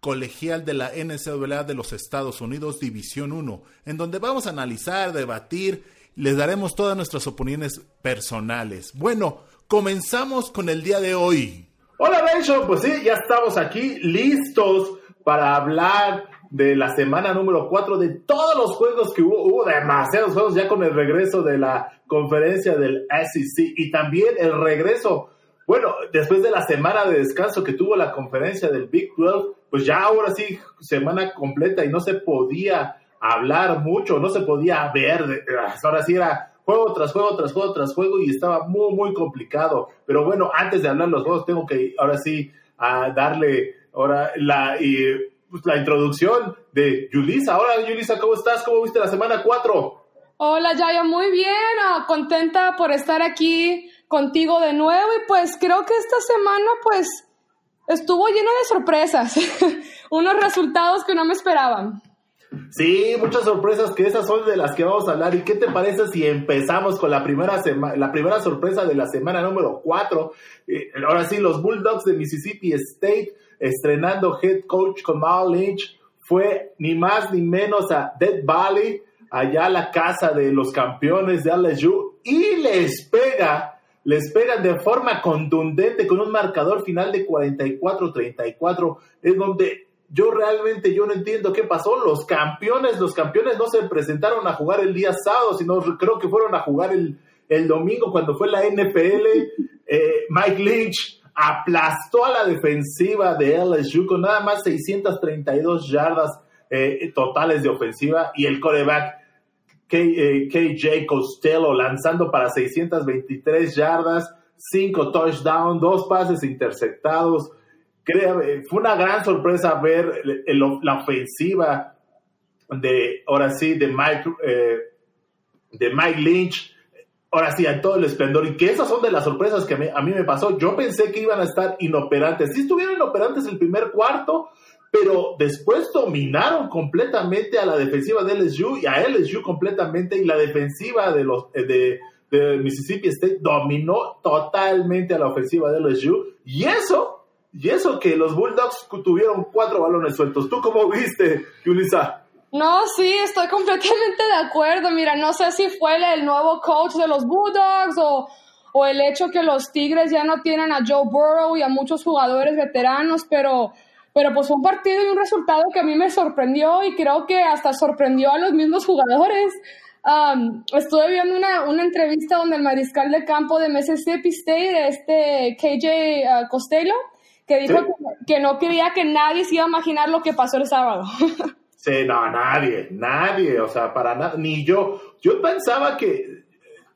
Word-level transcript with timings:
colegial 0.00 0.64
de 0.64 0.74
la 0.74 0.90
NCAA 0.90 1.64
de 1.64 1.74
los 1.74 1.92
Estados 1.92 2.40
Unidos, 2.40 2.80
División 2.80 3.32
1, 3.32 3.62
en 3.86 3.96
donde 3.96 4.18
vamos 4.18 4.46
a 4.46 4.50
analizar, 4.50 5.12
debatir, 5.12 5.84
les 6.14 6.36
daremos 6.36 6.74
todas 6.74 6.96
nuestras 6.96 7.26
opiniones 7.26 7.80
personales. 8.02 8.92
Bueno, 8.94 9.42
comenzamos 9.66 10.50
con 10.50 10.68
el 10.68 10.82
día 10.82 11.00
de 11.00 11.14
hoy. 11.14 11.68
Hola 11.98 12.22
Bencho, 12.22 12.66
pues 12.66 12.82
sí, 12.82 12.92
ya 13.04 13.14
estamos 13.14 13.56
aquí 13.56 13.98
listos 14.00 14.98
para 15.24 15.56
hablar 15.56 16.28
de 16.50 16.74
la 16.76 16.94
semana 16.94 17.34
número 17.34 17.68
4 17.68 17.98
de 17.98 18.08
todos 18.20 18.56
los 18.56 18.76
juegos 18.76 19.12
que 19.12 19.22
hubo, 19.22 19.42
hubo 19.42 19.64
demasiados 19.64 20.32
juegos 20.32 20.54
ya 20.54 20.68
con 20.68 20.82
el 20.82 20.94
regreso 20.94 21.42
de 21.42 21.58
la 21.58 22.00
conferencia 22.06 22.74
del 22.76 23.06
SEC 23.10 23.74
y 23.76 23.90
también 23.90 24.34
el 24.38 24.58
regreso, 24.60 25.30
bueno, 25.66 25.94
después 26.12 26.42
de 26.42 26.50
la 26.50 26.66
semana 26.66 27.04
de 27.04 27.18
descanso 27.18 27.62
que 27.62 27.74
tuvo 27.74 27.96
la 27.96 28.12
conferencia 28.12 28.68
del 28.68 28.86
Big 28.86 29.10
12, 29.16 29.57
pues 29.70 29.84
ya 29.84 30.02
ahora 30.02 30.34
sí, 30.34 30.58
semana 30.80 31.32
completa 31.34 31.84
y 31.84 31.88
no 31.88 32.00
se 32.00 32.14
podía 32.14 32.96
hablar 33.20 33.80
mucho, 33.80 34.18
no 34.18 34.28
se 34.28 34.40
podía 34.40 34.90
ver, 34.94 35.44
ahora 35.82 36.02
sí 36.02 36.14
era 36.14 36.52
juego 36.64 36.92
tras 36.92 37.12
juego, 37.12 37.36
tras 37.36 37.52
juego, 37.52 37.72
tras 37.72 37.94
juego 37.94 38.20
y 38.20 38.30
estaba 38.30 38.66
muy, 38.66 38.94
muy 38.94 39.14
complicado. 39.14 39.88
Pero 40.06 40.24
bueno, 40.24 40.50
antes 40.54 40.82
de 40.82 40.88
hablar 40.88 41.08
los 41.08 41.22
juegos, 41.22 41.46
tengo 41.46 41.66
que 41.66 41.94
ahora 41.98 42.18
sí 42.18 42.52
a 42.76 43.10
darle 43.10 43.74
ahora 43.94 44.32
la, 44.36 44.76
pues, 45.50 45.62
la 45.64 45.76
introducción 45.76 46.56
de 46.72 47.08
Yulisa. 47.12 47.58
Hola 47.58 47.88
Yulisa, 47.88 48.18
¿cómo 48.18 48.34
estás? 48.34 48.62
¿Cómo 48.64 48.82
viste 48.82 48.98
la 48.98 49.08
semana 49.08 49.42
4? 49.42 50.04
Hola 50.40 50.74
Yaya, 50.74 51.02
muy 51.02 51.32
bien, 51.32 51.54
ah, 51.82 52.04
contenta 52.06 52.76
por 52.76 52.92
estar 52.92 53.22
aquí 53.22 53.90
contigo 54.06 54.60
de 54.60 54.72
nuevo 54.72 55.08
y 55.16 55.26
pues 55.26 55.56
creo 55.58 55.84
que 55.84 55.94
esta 55.96 56.20
semana 56.20 56.70
pues 56.82 57.27
estuvo 57.88 58.28
llena 58.28 58.50
de 58.50 58.68
sorpresas, 58.68 59.34
unos 60.10 60.34
resultados 60.40 61.04
que 61.04 61.14
no 61.14 61.24
me 61.24 61.32
esperaban. 61.32 62.02
Sí, 62.70 63.14
muchas 63.18 63.42
sorpresas 63.42 63.92
que 63.94 64.06
esas 64.06 64.26
son 64.26 64.46
de 64.46 64.56
las 64.56 64.74
que 64.74 64.84
vamos 64.84 65.08
a 65.08 65.12
hablar. 65.12 65.34
¿Y 65.34 65.42
qué 65.42 65.54
te 65.54 65.70
parece 65.70 66.06
si 66.08 66.26
empezamos 66.26 66.98
con 66.98 67.10
la 67.10 67.22
primera, 67.22 67.62
la 67.96 68.10
primera 68.10 68.40
sorpresa 68.40 68.84
de 68.84 68.94
la 68.94 69.06
semana 69.06 69.42
número 69.42 69.80
4? 69.82 70.32
Eh, 70.66 70.90
ahora 71.06 71.24
sí, 71.24 71.38
los 71.38 71.62
Bulldogs 71.62 72.04
de 72.04 72.14
Mississippi 72.14 72.72
State 72.72 73.34
estrenando 73.58 74.38
head 74.40 74.64
coach 74.66 75.02
con 75.02 75.18
Mal 75.18 75.50
Lynch 75.52 75.98
fue 76.20 76.74
ni 76.78 76.94
más 76.94 77.32
ni 77.32 77.42
menos 77.42 77.90
a 77.90 78.12
Dead 78.18 78.44
Valley, 78.44 79.02
allá 79.30 79.68
la 79.68 79.90
casa 79.90 80.30
de 80.30 80.52
los 80.52 80.72
campeones 80.72 81.44
de 81.44 81.56
LSU 81.56 82.20
y 82.24 82.56
les 82.56 83.08
pega 83.10 83.77
les 84.08 84.32
pegan 84.32 84.62
de 84.62 84.80
forma 84.80 85.20
contundente 85.20 86.06
con 86.06 86.18
un 86.18 86.32
marcador 86.32 86.82
final 86.82 87.12
de 87.12 87.28
44-34, 87.28 88.96
es 89.20 89.36
donde 89.36 89.86
yo 90.08 90.30
realmente 90.30 90.94
yo 90.94 91.04
no 91.04 91.12
entiendo 91.12 91.52
qué 91.52 91.64
pasó. 91.64 92.02
Los 92.02 92.24
campeones, 92.24 92.98
los 92.98 93.12
campeones 93.12 93.58
no 93.58 93.66
se 93.66 93.86
presentaron 93.86 94.46
a 94.46 94.54
jugar 94.54 94.80
el 94.80 94.94
día 94.94 95.12
sábado, 95.12 95.58
sino 95.58 95.78
creo 95.98 96.18
que 96.18 96.26
fueron 96.26 96.54
a 96.54 96.60
jugar 96.60 96.94
el, 96.94 97.18
el 97.50 97.68
domingo 97.68 98.10
cuando 98.10 98.34
fue 98.34 98.48
la 98.48 98.64
NFL. 98.64 99.26
Eh, 99.86 100.24
Mike 100.30 100.62
Lynch 100.62 101.20
aplastó 101.34 102.24
a 102.24 102.30
la 102.30 102.44
defensiva 102.46 103.34
de 103.34 103.62
LSU 103.62 104.06
con 104.06 104.22
nada 104.22 104.40
más 104.40 104.62
632 104.62 105.86
yardas 105.86 106.30
eh, 106.70 107.12
totales 107.14 107.62
de 107.62 107.68
ofensiva 107.68 108.32
y 108.34 108.46
el 108.46 108.58
coreback 108.58 109.17
KJ 109.88 110.84
eh, 110.84 111.06
Costello 111.06 111.72
lanzando 111.72 112.30
para 112.30 112.50
623 112.50 113.74
yardas, 113.74 114.32
5 114.56 115.12
touchdowns, 115.12 115.80
2 115.80 116.08
pases 116.08 116.42
interceptados. 116.42 117.50
fue 118.04 118.80
una 118.80 118.96
gran 118.96 119.24
sorpresa 119.24 119.80
ver 119.80 120.22
la 120.46 120.94
ofensiva 121.00 121.94
de, 122.68 123.22
ahora 123.26 123.50
sí, 123.50 123.74
de 123.74 123.88
Mike, 123.88 124.30
eh, 124.44 124.78
de 125.72 125.90
Mike 125.94 126.20
Lynch, 126.20 126.76
ahora 127.30 127.56
sí, 127.56 127.66
a 127.66 127.80
todo 127.80 127.96
el 127.96 128.04
esplendor. 128.04 128.46
Y 128.46 128.56
que 128.56 128.70
esas 128.70 128.88
son 128.88 129.02
de 129.02 129.10
las 129.10 129.24
sorpresas 129.24 129.64
que 129.64 129.74
a 129.74 130.02
mí 130.02 130.12
me 130.12 130.24
pasó. 130.24 130.58
Yo 130.58 130.76
pensé 130.76 131.10
que 131.10 131.20
iban 131.20 131.40
a 131.40 131.44
estar 131.44 131.76
inoperantes. 131.78 132.52
Sí 132.54 132.62
estuvieron 132.62 132.96
inoperantes 132.96 133.46
el 133.46 133.58
primer 133.58 133.90
cuarto, 133.90 134.50
pero 134.90 135.36
después 135.38 135.90
dominaron 135.92 136.68
completamente 136.68 137.58
a 137.58 137.66
la 137.66 137.76
defensiva 137.76 138.24
de 138.24 138.34
LSU 138.34 138.78
y 138.78 138.86
a 138.86 139.06
LSU 139.06 139.42
completamente 139.42 140.16
y 140.16 140.24
la 140.24 140.36
defensiva 140.36 141.12
de 141.12 141.24
los 141.24 141.46
eh, 141.54 141.64
de, 141.64 142.00
Mississippi 142.30 143.08
State 143.08 143.38
dominó 143.40 144.18
totalmente 144.22 145.14
a 145.14 145.18
la 145.18 145.28
ofensiva 145.28 145.72
de 145.72 145.80
LSU 145.80 146.34
y 146.44 146.64
eso 146.64 147.24
y 147.54 147.70
eso 147.70 147.98
que 147.98 148.16
los 148.16 148.36
Bulldogs 148.36 148.86
tuvieron 149.02 149.44
cuatro 149.50 149.80
balones 149.80 150.14
sueltos. 150.14 150.50
¿Tú 150.50 150.60
cómo 150.60 150.90
viste, 150.90 151.46
Yulisa? 151.64 152.26
No, 152.52 152.86
sí, 152.94 153.10
estoy 153.10 153.48
completamente 153.48 154.22
de 154.22 154.46
acuerdo. 154.46 154.90
Mira, 154.90 155.16
no 155.16 155.32
sé 155.32 155.50
si 155.52 155.70
fue 155.70 155.96
el, 156.14 156.26
nuevo 156.26 156.60
coach 156.60 156.92
de 156.94 157.08
los 157.08 157.24
Bulldogs 157.24 157.96
o, 157.98 158.28
o 158.74 158.86
el 158.86 159.00
hecho 159.00 159.30
que 159.30 159.42
los 159.42 159.72
Tigres 159.72 160.10
ya 160.10 160.24
no 160.24 160.42
tienen 160.42 160.70
a 160.70 160.80
Joe 160.86 161.04
Burrow 161.10 161.56
y 161.56 161.62
a 161.62 161.68
muchos 161.68 162.04
jugadores 162.04 162.54
veteranos, 162.56 163.24
pero 163.28 163.72
pero 164.18 164.34
pues 164.34 164.48
fue 164.48 164.56
un 164.56 164.62
partido 164.62 165.00
y 165.00 165.10
un 165.10 165.16
resultado 165.16 165.62
que 165.72 165.78
a 165.78 165.84
mí 165.84 165.94
me 165.94 166.10
sorprendió 166.10 166.82
y 166.82 166.96
creo 166.96 167.24
que 167.24 167.40
hasta 167.40 167.72
sorprendió 167.72 168.32
a 168.32 168.38
los 168.38 168.52
mismos 168.52 168.84
jugadores. 168.84 169.54
estuve 170.76 171.12
viendo 171.12 171.36
una, 171.36 171.62
una, 171.70 171.84
entrevista 171.84 172.38
donde 172.38 172.56
el 172.56 172.64
mariscal 172.64 173.12
de 173.12 173.24
campo 173.24 173.60
de 173.60 173.68
Mississippi 173.68 174.30
State, 174.30 174.88
este 174.88 175.56
KJ 175.56 175.86
uh, 176.26 176.48
Costello, 176.48 176.94
que 177.46 177.60
dijo 177.60 177.78
que, 178.26 178.40
no 178.40 178.58
quería 178.58 178.90
que 178.92 179.04
nadie 179.04 179.44
se 179.44 179.54
iba 179.54 179.66
a 179.66 179.68
imaginar 179.68 180.08
lo 180.08 180.20
que 180.20 180.32
pasó 180.32 180.56
el 180.56 180.66
sábado. 180.66 181.04
sí, 181.76 182.04
no, 182.04 182.28
nadie, 182.28 182.88
nadie, 182.90 183.60
o 183.60 183.68
sea, 183.68 183.94
para 183.94 184.16
nada, 184.16 184.34
ni 184.36 184.64
yo. 184.64 185.00
Yo 185.20 185.40
pensaba 185.40 185.96
que, 185.96 186.42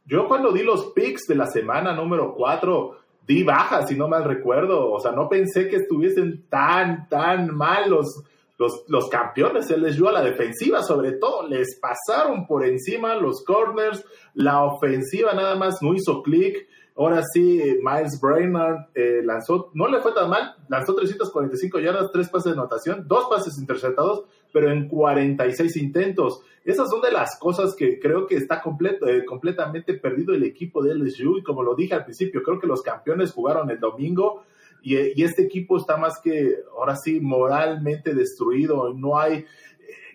yo 0.06 0.26
cuando 0.26 0.50
di 0.50 0.64
los 0.64 0.86
picks 0.86 1.28
de 1.28 1.36
la 1.36 1.46
semana 1.46 1.92
número 1.92 2.34
4, 2.34 2.96
di 3.26 3.42
baja, 3.42 3.86
si 3.86 3.96
no 3.96 4.08
mal 4.08 4.24
recuerdo. 4.24 4.90
O 4.90 5.00
sea, 5.00 5.12
no 5.12 5.28
pensé 5.28 5.68
que 5.68 5.76
estuviesen 5.76 6.46
tan, 6.48 7.08
tan 7.08 7.54
mal 7.54 7.90
los, 7.90 8.22
los, 8.58 8.84
los 8.88 9.08
campeones. 9.08 9.66
Se 9.66 9.76
les 9.76 9.96
dio 9.96 10.08
a 10.08 10.12
la 10.12 10.22
defensiva, 10.22 10.82
sobre 10.82 11.12
todo. 11.12 11.48
Les 11.48 11.78
pasaron 11.80 12.46
por 12.46 12.64
encima 12.64 13.14
los 13.14 13.44
corners. 13.44 14.04
La 14.34 14.64
ofensiva 14.64 15.32
nada 15.34 15.54
más 15.56 15.82
no 15.82 15.94
hizo 15.94 16.22
clic. 16.22 16.66
Ahora 16.94 17.22
sí, 17.32 17.78
Miles 17.82 18.20
Brainerd 18.20 18.88
eh, 18.94 19.22
lanzó, 19.24 19.70
no 19.72 19.88
le 19.88 20.00
fue 20.00 20.12
tan 20.12 20.28
mal, 20.28 20.54
lanzó 20.68 20.94
345 20.94 21.80
yardas, 21.80 22.12
tres 22.12 22.28
pases 22.28 22.52
de 22.52 22.60
anotación, 22.60 23.08
dos 23.08 23.28
pases 23.30 23.58
interceptados, 23.58 24.24
pero 24.52 24.70
en 24.70 24.88
46 24.88 25.76
intentos. 25.76 26.42
Esas 26.64 26.88
son 26.90 27.00
de 27.00 27.10
las 27.10 27.38
cosas 27.38 27.74
que 27.74 27.98
creo 27.98 28.26
que 28.26 28.36
está 28.36 28.60
completo, 28.60 29.08
eh, 29.08 29.24
completamente 29.24 29.94
perdido 29.94 30.34
el 30.34 30.44
equipo 30.44 30.82
de 30.82 30.94
LSU 30.94 31.38
y 31.38 31.42
como 31.42 31.62
lo 31.62 31.74
dije 31.74 31.94
al 31.94 32.04
principio, 32.04 32.42
creo 32.42 32.60
que 32.60 32.66
los 32.66 32.82
campeones 32.82 33.32
jugaron 33.32 33.70
el 33.70 33.80
domingo 33.80 34.44
y, 34.82 34.96
y 35.20 35.24
este 35.24 35.42
equipo 35.42 35.76
está 35.76 35.96
más 35.96 36.20
que, 36.22 36.56
ahora 36.76 36.94
sí, 36.96 37.20
moralmente 37.20 38.14
destruido. 38.14 38.92
No 38.94 39.18
hay, 39.18 39.38
eh, 39.38 39.46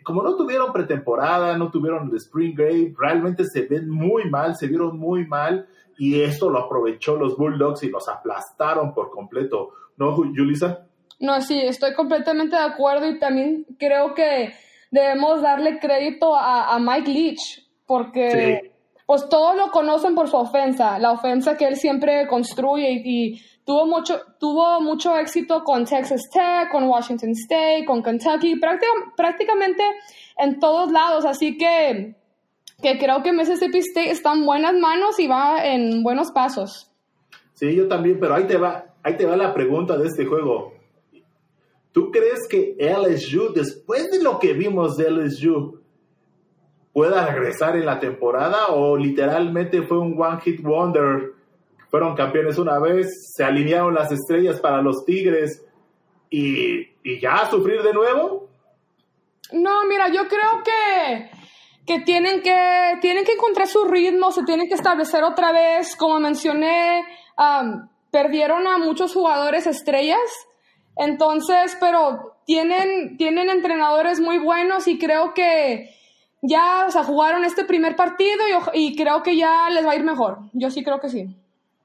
como 0.04 0.24
no 0.24 0.36
tuvieron 0.36 0.72
pretemporada, 0.72 1.58
no 1.58 1.70
tuvieron 1.70 2.10
el 2.10 2.16
Spring 2.16 2.56
Game, 2.56 2.94
realmente 2.98 3.44
se 3.44 3.64
ven 3.64 3.90
muy 3.90 4.30
mal, 4.30 4.56
se 4.56 4.68
vieron 4.68 4.98
muy 4.98 5.26
mal 5.26 5.68
y 5.98 6.22
esto 6.22 6.50
lo 6.50 6.60
aprovechó 6.60 7.18
los 7.18 7.36
Bulldogs 7.36 7.84
y 7.84 7.90
los 7.90 8.08
aplastaron 8.08 8.94
por 8.94 9.10
completo. 9.10 9.72
¿No, 9.98 10.14
Julissa? 10.14 10.87
No, 11.20 11.42
sí, 11.42 11.60
estoy 11.60 11.94
completamente 11.94 12.56
de 12.56 12.62
acuerdo 12.62 13.08
y 13.08 13.20
también 13.20 13.66
creo 13.80 14.14
que 14.14 14.54
debemos 14.92 15.42
darle 15.42 15.80
crédito 15.80 16.36
a, 16.36 16.78
Mike 16.80 17.12
Leach 17.12 17.66
porque 17.86 18.72
pues 19.06 19.28
todos 19.30 19.56
lo 19.56 19.72
conocen 19.72 20.14
por 20.14 20.28
su 20.30 20.38
ofensa, 20.38 21.00
la 21.00 21.12
ofensa 21.12 21.58
que 21.58 21.66
él 21.66 21.78
siempre 21.78 22.28
construye 22.28 23.02
y, 23.04 23.42
tuvo 23.66 23.86
mucho 23.86 24.22
tuvo 24.40 24.80
mucho 24.80 25.18
éxito 25.18 25.64
con 25.66 25.84
Texas 25.84 26.22
Tech, 26.32 26.70
con 26.72 26.86
Washington 26.86 27.32
State, 27.32 27.84
con 27.86 28.02
Kentucky, 28.02 28.56
prácticamente 29.18 29.84
en 30.38 30.58
todos 30.60 30.90
lados, 30.92 31.26
así 31.26 31.58
que 31.58 32.16
que 32.82 32.98
creo 32.98 33.24
que 33.24 33.34
Mississippi 33.34 33.80
State 33.80 34.12
está 34.12 34.34
en 34.34 34.46
buenas 34.46 34.74
manos 34.76 35.20
y 35.20 35.28
va 35.28 35.66
en 35.66 36.04
buenos 36.04 36.32
pasos. 36.32 36.92
Sí, 37.54 37.76
yo 37.76 37.88
también, 37.88 38.20
pero 38.20 38.36
ahí 38.36 38.46
te 38.46 38.56
va, 38.56 38.86
ahí 39.04 39.18
te 39.18 39.26
va 39.26 39.36
la 39.36 39.54
pregunta 39.54 39.98
de 39.98 40.08
este 40.08 40.26
juego. 40.26 40.77
¿Tú 41.98 42.12
crees 42.12 42.48
que 42.48 42.76
LSU, 42.78 43.54
después 43.56 44.12
de 44.12 44.22
lo 44.22 44.38
que 44.38 44.54
vimos 44.54 44.98
de 44.98 45.10
LSU, 45.10 45.82
pueda 46.94 47.26
regresar 47.26 47.76
en 47.76 47.88
la 47.88 48.00
temporada 48.00 48.68
o 48.68 48.96
literalmente 48.96 49.82
fue 49.82 49.98
un 49.98 50.16
one 50.16 50.40
hit 50.42 50.62
wonder. 50.62 51.34
Fueron 51.90 52.16
campeones 52.16 52.60
una 52.60 52.78
vez, 52.78 53.34
se 53.36 53.44
alinearon 53.44 53.96
las 53.96 54.12
estrellas 54.12 54.60
para 54.60 54.80
los 54.84 55.06
Tigres 55.06 55.66
y, 56.30 56.86
ya 57.20 57.50
sufrir 57.50 57.82
de 57.82 57.94
nuevo. 57.94 58.48
No, 59.54 59.84
mira, 59.88 60.10
yo 60.10 60.28
creo 60.28 60.62
que, 60.64 61.32
que, 61.88 62.02
tienen 62.02 62.44
que 62.44 63.00
tienen 63.02 63.26
que 63.26 63.32
encontrar 63.32 63.68
su 63.68 63.86
ritmo, 63.86 64.32
se 64.32 64.44
tienen 64.44 64.68
que 64.68 64.76
establecer 64.76 65.24
otra 65.24 65.52
vez. 65.52 65.96
Como 65.96 66.20
mencioné, 66.20 67.04
perdieron 68.12 68.68
a 68.68 68.78
muchos 68.78 69.16
jugadores 69.16 69.66
estrellas. 69.66 70.20
Entonces, 70.98 71.78
pero 71.80 72.38
tienen, 72.46 73.18
tienen 73.18 73.50
entrenadores 73.50 74.20
muy 74.20 74.40
buenos 74.40 74.88
y 74.88 74.98
creo 74.98 75.34
que 75.34 75.90
ya, 76.42 76.86
o 76.88 76.92
sea, 76.92 77.04
jugaron 77.04 77.46
este 77.46 77.66
primer 77.66 77.96
partido 77.96 78.44
y, 78.74 78.86
y 78.86 78.96
creo 78.96 79.24
que 79.24 79.36
ya 79.36 79.70
les 79.70 79.86
va 79.86 79.92
a 79.92 79.96
ir 79.96 80.04
mejor. 80.04 80.40
Yo 80.54 80.70
sí 80.70 80.84
creo 80.84 81.00
que 81.00 81.10
sí. 81.10 81.28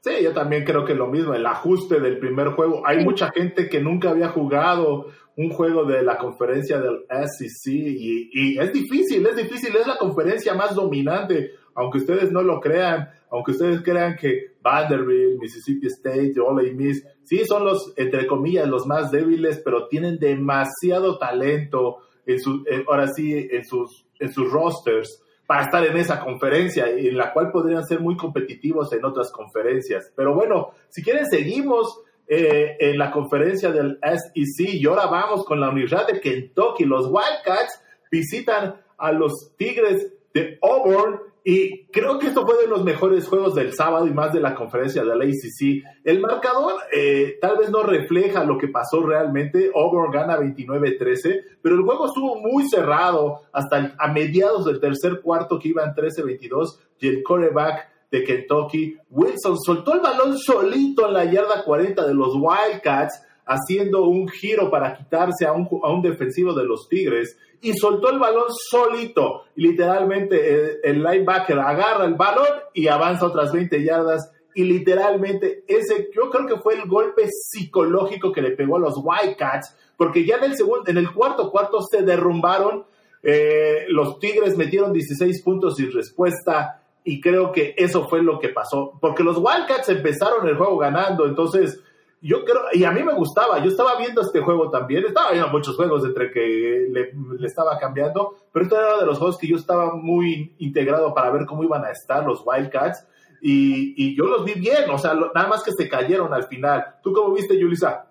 Sí, 0.03 0.11
yo 0.20 0.32
también 0.32 0.64
creo 0.64 0.85
que 0.85 0.94
lo 0.94 1.06
mismo, 1.06 1.32
el 1.32 1.47
ajuste 1.47 2.00
del 2.00 2.19
primer 2.19 2.49
juego. 2.49 2.82
Hay 2.85 3.05
mucha 3.05 3.31
gente 3.31 3.69
que 3.69 3.81
nunca 3.81 4.11
había 4.11 4.29
jugado 4.29 5.06
un 5.37 5.50
juego 5.50 5.84
de 5.84 6.02
la 6.02 6.19
conferencia 6.19 6.81
del 6.81 7.05
SEC 7.08 7.73
y, 7.73 8.58
es 8.58 8.73
difícil, 8.73 9.26
es 9.26 9.37
difícil, 9.37 9.75
es 9.76 9.87
la 9.87 9.96
conferencia 9.96 10.55
más 10.55 10.75
dominante, 10.75 11.52
aunque 11.75 11.99
ustedes 11.99 12.31
no 12.31 12.43
lo 12.43 12.61
crean, 12.61 13.08
aunque 13.31 13.52
ustedes 13.52 13.81
crean 13.82 14.17
que 14.17 14.52
Vanderbilt, 14.61 15.40
Mississippi 15.40 15.87
State, 15.87 16.34
Ole 16.38 16.75
Miss, 16.75 17.05
sí 17.25 17.44
son 17.46 17.64
los, 17.64 17.94
entre 17.96 18.26
comillas, 18.26 18.69
los 18.69 18.87
más 18.87 19.11
débiles, 19.11 19.61
pero 19.64 19.88
tienen 19.88 20.19
demasiado 20.19 21.19
talento 21.19 21.99
en 22.26 22.38
su, 22.38 22.64
ahora 22.87 23.08
sí, 23.08 23.49
en 23.50 23.64
sus, 23.64 24.06
en 24.19 24.32
sus 24.32 24.50
rosters 24.52 25.23
para 25.46 25.64
estar 25.64 25.84
en 25.84 25.96
esa 25.96 26.20
conferencia, 26.20 26.88
en 26.88 27.17
la 27.17 27.32
cual 27.32 27.50
podrían 27.50 27.84
ser 27.84 28.00
muy 28.00 28.17
competitivos 28.17 28.93
en 28.93 29.05
otras 29.05 29.31
conferencias. 29.32 30.12
Pero 30.17 30.34
bueno, 30.34 30.70
si 30.88 31.02
quieren, 31.02 31.26
seguimos 31.26 32.00
eh, 32.26 32.76
en 32.78 32.98
la 32.98 33.10
conferencia 33.10 33.70
del 33.70 33.98
SEC 34.02 34.74
y 34.74 34.86
ahora 34.86 35.06
vamos 35.06 35.44
con 35.44 35.60
la 35.60 35.69
Universidad 35.69 36.06
de 36.06 36.20
Kentucky. 36.20 36.84
Los 36.84 37.06
Wildcats 37.06 37.82
visitan 38.10 38.76
a 38.98 39.12
los 39.12 39.52
Tigres 39.56 40.12
de 40.32 40.58
Auburn 40.62 41.20
y 41.44 41.86
creo 41.86 42.20
que 42.20 42.28
esto 42.28 42.46
fue 42.46 42.56
de 42.62 42.69
los 42.69 42.84
mejores 42.84 43.26
juegos 43.26 43.54
del 43.56 43.72
sábado 43.72 44.06
y 44.06 44.12
más 44.12 44.32
de 44.32 44.40
la 44.40 44.54
conferencia 44.54 45.02
de 45.02 45.16
la 45.16 45.24
ACC. 45.24 45.82
El 46.04 46.20
marcador 46.20 46.74
eh, 46.92 47.38
tal 47.40 47.58
vez 47.58 47.70
no 47.70 47.82
refleja 47.82 48.44
lo 48.44 48.58
que 48.58 48.69
pasó 48.69 49.04
realmente. 49.04 49.72
Auburn 49.74 50.12
gana 50.12 50.38
29-13, 50.38 51.58
pero 51.60 51.74
el 51.74 51.82
juego 51.82 52.06
estuvo 52.06 52.36
muy 52.36 52.69
cerrado 52.69 53.42
hasta 53.52 53.94
a 53.98 54.12
mediados 54.12 54.64
del 54.66 54.78
tercer 54.78 55.20
cuarto 55.20 55.58
que 55.58 55.69
iban 55.69 55.94
13-22 55.94 56.78
y 57.00 57.08
el 57.08 57.22
coreback 57.24 57.92
de 58.12 58.23
Kentucky, 58.23 58.99
Wilson, 59.11 59.59
soltó 59.59 59.94
el 59.94 60.00
balón 60.00 60.37
solito 60.38 61.09
en 61.09 61.14
la 61.14 61.25
yarda 61.25 61.64
40 61.64 62.06
de 62.06 62.14
los 62.14 62.35
Wildcats 62.35 63.23
haciendo 63.47 64.05
un 64.05 64.29
giro 64.29 64.70
para 64.70 64.94
quitarse 64.94 65.47
a 65.47 65.53
un, 65.53 65.67
a 65.82 65.91
un 65.91 66.03
defensivo 66.03 66.53
de 66.53 66.64
los 66.64 66.88
Tigres 66.88 67.37
y 67.62 67.73
soltó 67.73 68.11
el 68.11 68.19
balón 68.19 68.49
solito. 68.70 69.44
Literalmente 69.55 70.79
el, 70.85 71.03
linebacker 71.03 71.59
agarra 71.59 72.05
el 72.05 72.14
balón 72.14 72.49
y 72.75 72.88
avanza 72.88 73.26
otras 73.26 73.50
20 73.50 73.82
yardas. 73.82 74.31
Y 74.55 74.65
literalmente 74.65 75.65
ese, 75.67 76.11
yo 76.15 76.29
creo 76.29 76.47
que 76.47 76.61
fue 76.61 76.75
el 76.75 76.87
golpe 76.87 77.26
psicológico 77.31 78.31
que 78.31 78.43
le 78.43 78.50
pegó 78.50 78.76
a 78.76 78.81
los 78.81 78.97
Wildcats, 79.03 79.75
porque 79.97 80.26
ya 80.26 80.37
en 80.37 80.44
el 80.44 80.56
segundo, 80.56 80.82
en 80.87 80.99
el 80.99 81.11
cuarto 81.15 81.50
cuarto 81.50 81.81
se 81.81 82.03
derrumbaron. 82.03 82.85
Eh, 83.23 83.87
los 83.88 84.19
Tigres 84.19 84.58
metieron 84.58 84.93
16 84.93 85.43
puntos 85.43 85.76
sin 85.76 85.91
respuesta 85.93 86.81
y 87.04 87.20
creo 87.20 87.52
que 87.52 87.75
eso 87.76 88.08
fue 88.08 88.22
lo 88.22 88.38
que 88.38 88.49
pasó, 88.49 88.99
porque 89.00 89.25
los 89.25 89.37
Wildcats 89.37 89.88
empezaron 89.88 90.46
el 90.49 90.56
juego 90.56 90.78
ganando, 90.78 91.26
entonces 91.26 91.81
yo 92.20 92.44
creo, 92.44 92.60
y 92.72 92.84
a 92.84 92.93
mí 92.93 93.02
me 93.02 93.14
gustaba, 93.14 93.58
yo 93.58 93.69
estaba 93.69 93.96
viendo 93.99 94.20
este 94.20 94.40
juego 94.40 94.70
también, 94.70 95.04
estaba 95.04 95.32
viendo 95.32 95.49
muchos 95.49 95.75
juegos 95.75 96.04
entre 96.04 96.31
que 96.31 96.87
le, 96.88 97.12
estaba 97.44 97.76
cambiando, 97.78 98.37
pero 98.52 98.64
este 98.64 98.76
era 98.76 98.99
de 98.99 99.06
los 99.06 99.19
juegos 99.19 99.38
que 99.38 99.49
yo 99.49 99.56
estaba 99.56 99.96
muy 99.96 100.54
integrado 100.58 101.12
para 101.12 101.31
ver 101.31 101.46
cómo 101.46 101.64
iban 101.64 101.84
a 101.84 101.90
estar 101.90 102.25
los 102.25 102.43
Wildcats, 102.46 103.06
y, 103.40 103.94
y 103.96 104.16
yo 104.16 104.25
los 104.26 104.44
vi 104.44 104.55
bien, 104.55 104.88
o 104.88 104.98
sea, 104.98 105.14
nada 105.14 105.48
más 105.48 105.64
que 105.64 105.72
se 105.72 105.88
cayeron 105.88 106.32
al 106.32 106.44
final. 106.44 106.94
¿Tú 107.02 107.12
cómo 107.12 107.34
viste, 107.34 107.58
Yulisa? 107.58 108.06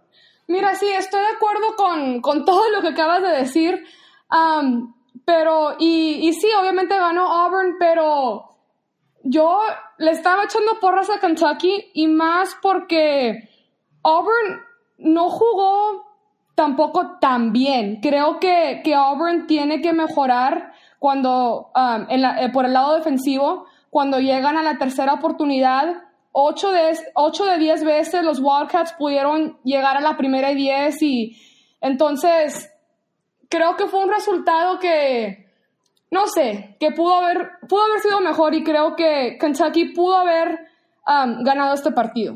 Mira, 0.47 0.75
sí, 0.75 0.91
estoy 0.91 1.21
de 1.21 1.27
acuerdo 1.27 1.77
con, 1.77 2.19
con 2.19 2.43
todo 2.43 2.69
lo 2.69 2.81
que 2.81 2.89
acabas 2.89 3.21
de 3.21 3.29
decir, 3.29 3.81
pero, 5.23 5.75
y, 5.79 6.27
y 6.27 6.33
sí, 6.33 6.49
obviamente 6.59 6.97
ganó 6.97 7.31
Auburn, 7.31 7.77
pero 7.79 8.50
yo 9.23 9.59
le 9.97 10.11
estaba 10.11 10.45
echando 10.45 10.79
porras 10.79 11.09
a 11.09 11.19
Kentucky 11.19 11.91
y 11.93 12.07
más 12.07 12.55
porque 12.61 13.49
Auburn 14.03 14.61
no 14.97 15.29
jugó 15.29 16.05
tampoco 16.55 17.17
tan 17.19 17.51
bien. 17.51 17.99
Creo 18.01 18.39
que, 18.39 18.81
que 18.83 18.93
Auburn 18.93 19.47
tiene 19.47 19.81
que 19.81 19.93
mejorar 19.93 20.73
cuando, 20.99 21.71
um, 21.75 22.05
eh, 22.09 22.49
por 22.53 22.65
el 22.65 22.73
lado 22.73 22.95
defensivo, 22.95 23.65
cuando 23.89 24.19
llegan 24.19 24.57
a 24.57 24.63
la 24.63 24.77
tercera 24.77 25.13
oportunidad. 25.13 26.03
8 26.33 26.71
de, 26.71 26.97
8 27.15 27.45
de 27.45 27.57
10 27.57 27.83
veces 27.83 28.23
los 28.23 28.39
Wildcats 28.39 28.93
pudieron 28.93 29.57
llegar 29.63 29.97
a 29.97 30.01
la 30.01 30.15
primera 30.15 30.51
y 30.51 30.55
10 30.55 31.01
y 31.01 31.37
entonces 31.81 32.71
creo 33.49 33.75
que 33.75 33.87
fue 33.87 34.03
un 34.03 34.09
resultado 34.09 34.79
que, 34.79 35.40
no 36.11 36.27
sé, 36.27 36.75
que 36.79 36.91
pudo 36.91 37.13
haber, 37.15 37.51
pudo 37.67 37.85
haber 37.85 38.01
sido 38.01 38.19
mejor 38.19 38.53
y 38.53 38.63
creo 38.63 38.95
que 38.95 39.37
Kentucky 39.39 39.93
pudo 39.93 40.17
haber 40.17 40.59
um, 41.07 41.43
ganado 41.43 41.73
este 41.73 41.91
partido. 41.91 42.35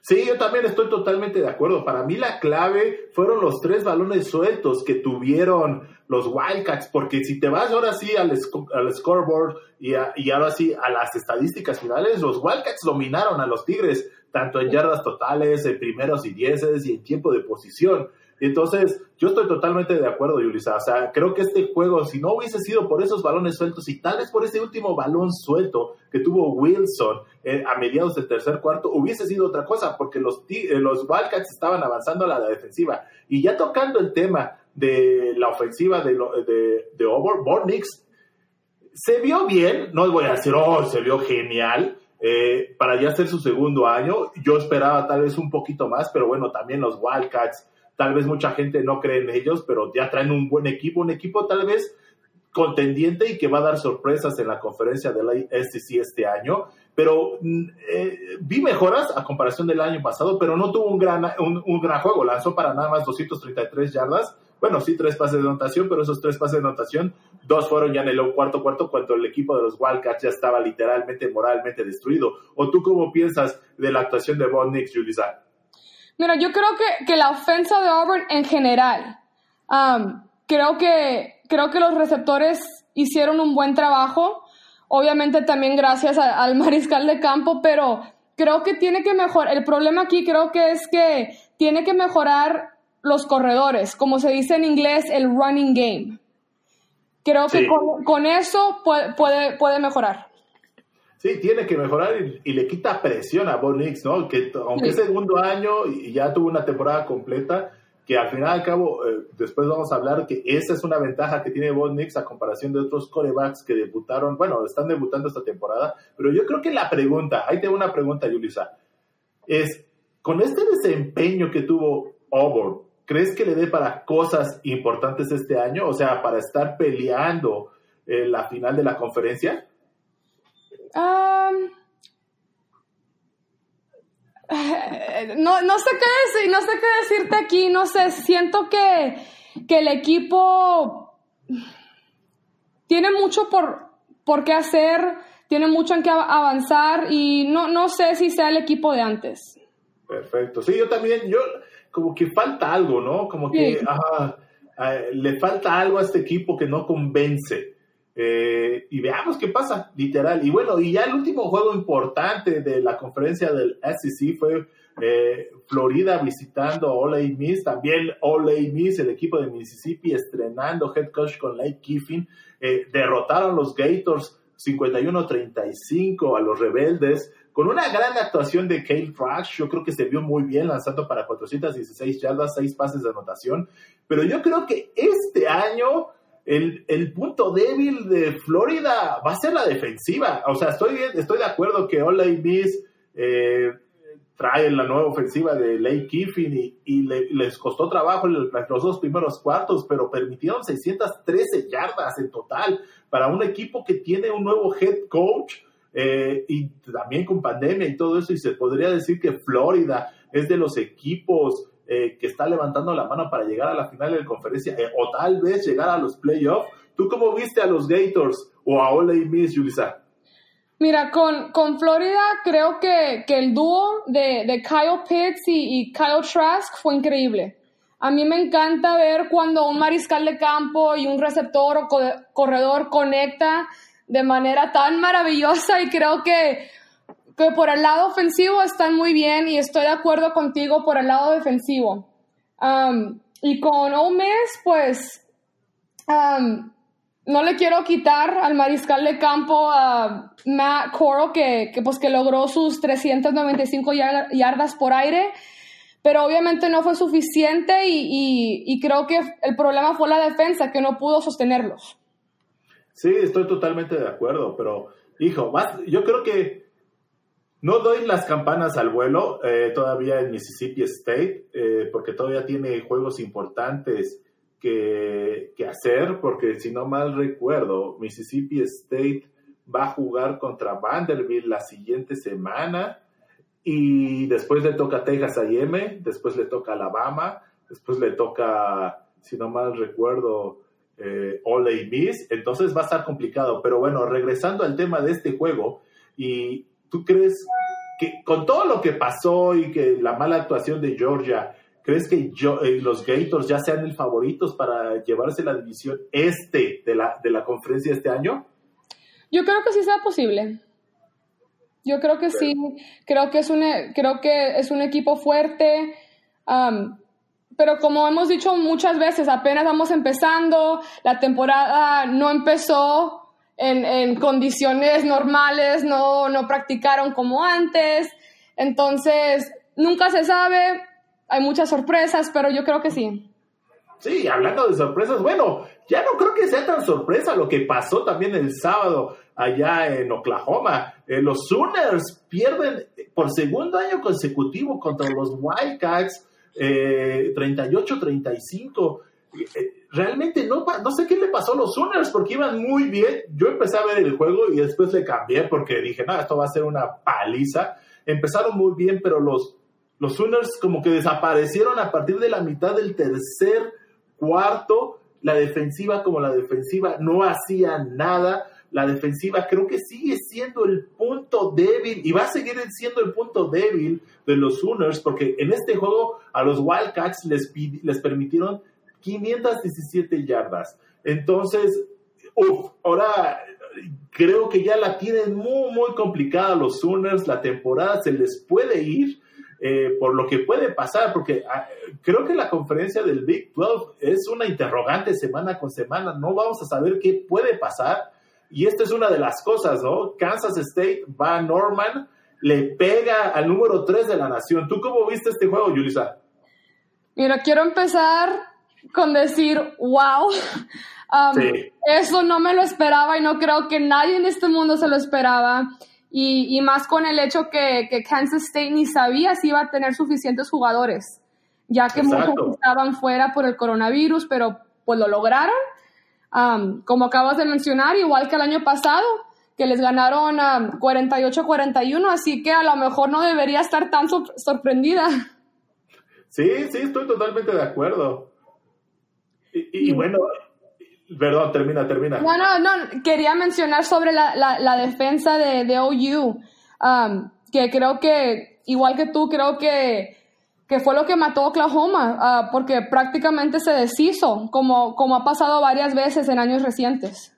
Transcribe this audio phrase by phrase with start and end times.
[0.00, 1.84] Sí, yo también estoy totalmente de acuerdo.
[1.84, 7.38] Para mí la clave fueron los tres balones sueltos que tuvieron los Wildcats, porque si
[7.38, 12.20] te vas ahora sí al, al scoreboard y, y, ahora sí a las estadísticas finales,
[12.20, 16.94] los Wildcats dominaron a los Tigres, tanto en yardas totales, en primeros y dieces y
[16.94, 18.08] en tiempo de posición.
[18.40, 20.76] Entonces, yo estoy totalmente de acuerdo, Yulisa.
[20.76, 24.00] O sea, creo que este juego, si no hubiese sido por esos balones sueltos y
[24.00, 28.60] tal vez por ese último balón suelto que tuvo Wilson eh, a mediados del tercer
[28.60, 33.04] cuarto, hubiese sido otra cosa, porque los, eh, los Wildcats estaban avanzando a la defensiva.
[33.28, 37.06] Y ya tocando el tema de la ofensiva de, de, de
[37.44, 38.06] Bornix,
[38.94, 43.28] se vio bien, no voy a decir, oh, se vio genial, eh, para ya ser
[43.28, 44.32] su segundo año.
[44.42, 47.66] Yo esperaba tal vez un poquito más, pero bueno, también los Wildcats
[48.00, 51.10] Tal vez mucha gente no cree en ellos, pero ya traen un buen equipo, un
[51.10, 51.94] equipo tal vez
[52.50, 56.68] contendiente y que va a dar sorpresas en la conferencia de la SEC este año.
[56.94, 61.30] Pero mm, eh, vi mejoras a comparación del año pasado, pero no tuvo un gran,
[61.40, 62.24] un, gran juego.
[62.24, 64.34] Lanzó para nada más 233 yardas.
[64.62, 67.12] Bueno, sí, tres pases de anotación, pero esos tres pases de anotación,
[67.46, 70.58] dos fueron ya en el cuarto cuarto cuando el equipo de los Wildcats ya estaba
[70.58, 72.32] literalmente moralmente destruido.
[72.54, 75.49] ¿O tú cómo piensas de la actuación de Von Nix, Julissa?
[76.20, 79.18] Mira, yo creo que, que la ofensa de Auburn en general,
[79.70, 84.42] um, creo, que, creo que los receptores hicieron un buen trabajo,
[84.88, 88.02] obviamente también gracias al mariscal de campo, pero
[88.36, 92.68] creo que tiene que mejorar, el problema aquí creo que es que tiene que mejorar
[93.00, 96.18] los corredores, como se dice en inglés, el running game.
[97.24, 100.29] Creo que con, con, eso puede, puede, puede mejorar.
[101.20, 104.26] Sí, tiene que mejorar y, le quita presión a Bo Nix, ¿no?
[104.26, 107.72] Que aunque es segundo año y ya tuvo una temporada completa,
[108.06, 111.42] que al final al cabo, eh, después vamos a hablar que esa es una ventaja
[111.42, 115.44] que tiene Bo Nix a comparación de otros corebacks que debutaron, bueno, están debutando esta
[115.44, 118.78] temporada, pero yo creo que la pregunta, ahí tengo una pregunta, Yulisa,
[119.46, 119.84] es,
[120.22, 125.86] con este desempeño que tuvo Auburn, ¿crees que le dé para cosas importantes este año?
[125.86, 127.72] O sea, para estar peleando
[128.06, 129.66] en la final de la conferencia.
[130.94, 131.70] Um,
[135.38, 139.16] no, no sé qué decir, no sé qué decirte aquí, no sé, siento que,
[139.68, 141.14] que el equipo
[142.86, 143.86] tiene mucho por,
[144.24, 145.00] por qué hacer,
[145.48, 149.58] tiene mucho en qué avanzar y no, no sé si sea el equipo de antes.
[150.08, 151.38] Perfecto, sí, yo también, yo
[151.90, 153.28] como que falta algo, ¿no?
[153.28, 153.80] Como que
[155.12, 157.74] le falta algo a este equipo que no convence.
[158.14, 160.44] Eh, y veamos qué pasa, literal.
[160.46, 164.66] Y bueno, y ya el último juego importante de la conferencia del SEC fue
[165.00, 171.10] eh, Florida visitando a Ole Miss, también Ole Miss, el equipo de Mississippi, estrenando head
[171.10, 172.28] coach con Lake Kiffin.
[172.60, 179.56] Eh, derrotaron los Gators 51-35 a los rebeldes con una gran actuación de Kale Trash.
[179.56, 183.68] Yo creo que se vio muy bien lanzando para 416 yardas, 6 pases de anotación.
[184.06, 186.08] Pero yo creo que este año
[186.44, 190.42] el, punto débil de Florida va a ser la defensiva.
[190.46, 192.82] O sea, estoy, estoy de acuerdo que Ole Miss
[193.14, 193.72] eh,
[194.36, 199.38] trae la nueva ofensiva de Lake Kiffin y, les costó trabajo en los dos primeros
[199.40, 202.80] cuartos, pero permitieron 613 yardas en total
[203.10, 205.56] para un equipo que tiene un nuevo head coach
[205.92, 208.32] eh, y también con pandemia y todo eso.
[208.32, 213.08] Y se podría decir que Florida es de los equipos eh, que está levantando la
[213.08, 215.98] mano para llegar a la final de la conferencia eh, o tal vez llegar a
[215.98, 216.68] los playoffs.
[216.96, 220.00] ¿Tú cómo viste a los Gators o a Ole Miss, Julissa?
[220.78, 226.22] Mira, con, con Florida creo que, que el dúo de, de Kyle Pitts y, Kyle
[226.22, 227.58] Trask fue increíble.
[227.98, 231.88] A mí me encanta ver cuando un mariscal de campo y un receptor o
[232.32, 233.66] corredor conecta
[234.06, 236.70] de manera tan maravillosa y creo que
[237.40, 241.06] que por el lado ofensivo están muy bien y estoy de acuerdo contigo por el
[241.06, 242.06] lado defensivo.
[242.60, 244.24] Um, y con Ole
[244.62, 245.26] pues
[246.06, 246.70] um,
[247.24, 252.46] no le quiero quitar al mariscal de campo a Matt Coro que, pues que logró
[252.46, 253.92] sus 395
[254.32, 255.30] yardas por aire,
[256.02, 260.82] pero obviamente no fue suficiente y, y creo que el problema fue la defensa que
[260.82, 261.96] no pudo sostenerlos.
[262.92, 265.50] Sí, estoy totalmente de acuerdo, pero hijo,
[265.86, 266.69] yo creo que
[267.62, 272.80] no doy las campanas al vuelo eh, todavía en Mississippi State, eh, porque todavía tiene
[272.80, 274.22] juegos importantes
[274.58, 279.24] que, hacer, porque si no mal recuerdo, Mississippi State
[279.72, 283.02] va a jugar contra Vanderbilt la siguiente semana
[283.62, 289.48] y después le toca Texas A&M, después le toca Alabama, después le toca, si no
[289.50, 290.60] mal recuerdo,
[290.96, 293.60] eh, Ole Miss, entonces va a estar complicado.
[293.62, 295.82] Pero bueno, regresando al tema de este juego,
[296.16, 297.46] y ¿Tú crees
[297.98, 302.16] que con todo lo que pasó y que la mala actuación de Georgia, ¿crees que
[302.16, 307.30] eh, los Gators ya sean el favoritos para llevarse la división este de la, de
[307.30, 308.46] la conferencia este año?
[309.30, 310.60] Yo creo que sí sea posible.
[311.84, 312.54] Yo creo que sí.
[313.06, 313.62] Creo que es un,
[313.94, 315.94] creo que es un equipo fuerte.
[317.56, 323.19] pero como hemos dicho muchas veces, apenas vamos empezando, la temporada no empezó
[323.60, 328.08] en, condiciones normales, no, no practicaron como antes.
[328.56, 330.82] Entonces, nunca se sabe,
[331.28, 333.30] hay muchas sorpresas, pero yo creo que sí.
[333.98, 338.02] Sí, hablando de sorpresas, bueno, ya no creo que sea tan sorpresa lo que pasó
[338.02, 340.94] también el sábado allá en Oklahoma.
[341.06, 349.00] Eh, los Sooners pierden por segundo año consecutivo contra los Wildcats eh, 38-35
[349.92, 353.22] realmente no, no sé qué le pasó a los Sooners porque iban muy bien.
[353.34, 356.44] Yo empecé a ver el juego y después le cambié porque dije, no, esto va
[356.44, 357.76] a ser una paliza.
[358.06, 359.56] Empezaron muy bien, pero los,
[359.98, 363.72] los Sooners como que desaparecieron a partir de la mitad del tercer
[364.16, 365.00] cuarto.
[365.22, 368.46] La defensiva como la defensiva no hacía nada.
[368.70, 373.12] La defensiva creo que sigue siendo el punto débil y va a seguir siendo el
[373.12, 378.62] punto débil de los Sooners porque en este juego a los Wildcats les, les permitieron
[379.00, 380.78] 517 yardas.
[381.04, 381.84] Entonces,
[382.82, 383.40] ahora
[384.10, 387.26] creo que ya la tienen muy, muy complicada los Sooners.
[387.26, 389.20] La temporada se les puede ir
[389.60, 391.68] eh, por lo que puede pasar, porque ah,
[392.02, 396.14] creo que la conferencia del Big 12 es una interrogante semana con semana.
[396.14, 398.10] No vamos a saber qué puede pasar.
[398.50, 400.14] Y esta es una de las cosas, ¿no?
[400.18, 402.08] Kansas State va a Norman,
[402.40, 404.66] le pega al número 3 de la nación.
[404.66, 406.16] ¿Tú cómo viste este juego, Yulisa?
[407.14, 408.49] Mira, quiero empezar
[408.92, 410.28] con decir, wow,
[411.12, 411.42] um,
[411.86, 414.96] eso no me lo esperaba y no creo que nadie en este mundo se lo
[414.96, 415.70] esperaba.
[416.10, 419.70] Y, y más con el hecho que, que, Kansas State ni sabía si iba a
[419.70, 421.20] tener suficientes jugadores,
[421.68, 425.54] ya que muchos estaban fuera por el coronavirus, pero pues lo lograron.
[426.32, 429.06] Um, como acabas de mencionar, igual que el año pasado,
[429.56, 435.06] que les ganaron um, 48-41, así que a lo mejor no debería estar tan sorprendida.
[436.28, 438.29] Sí, sí, estoy totalmente de acuerdo.
[439.52, 440.18] Y, bueno,
[441.18, 442.20] perdón, termina, termina.
[442.20, 446.40] No, no, no, quería mencionar sobre la, la, defensa de, de OU,
[446.80, 450.16] um, que creo que, igual que tú, creo que,
[450.68, 455.24] que fue lo que mató a Oklahoma, uh, porque prácticamente se deshizo, como, como ha
[455.24, 457.36] pasado varias veces en años recientes.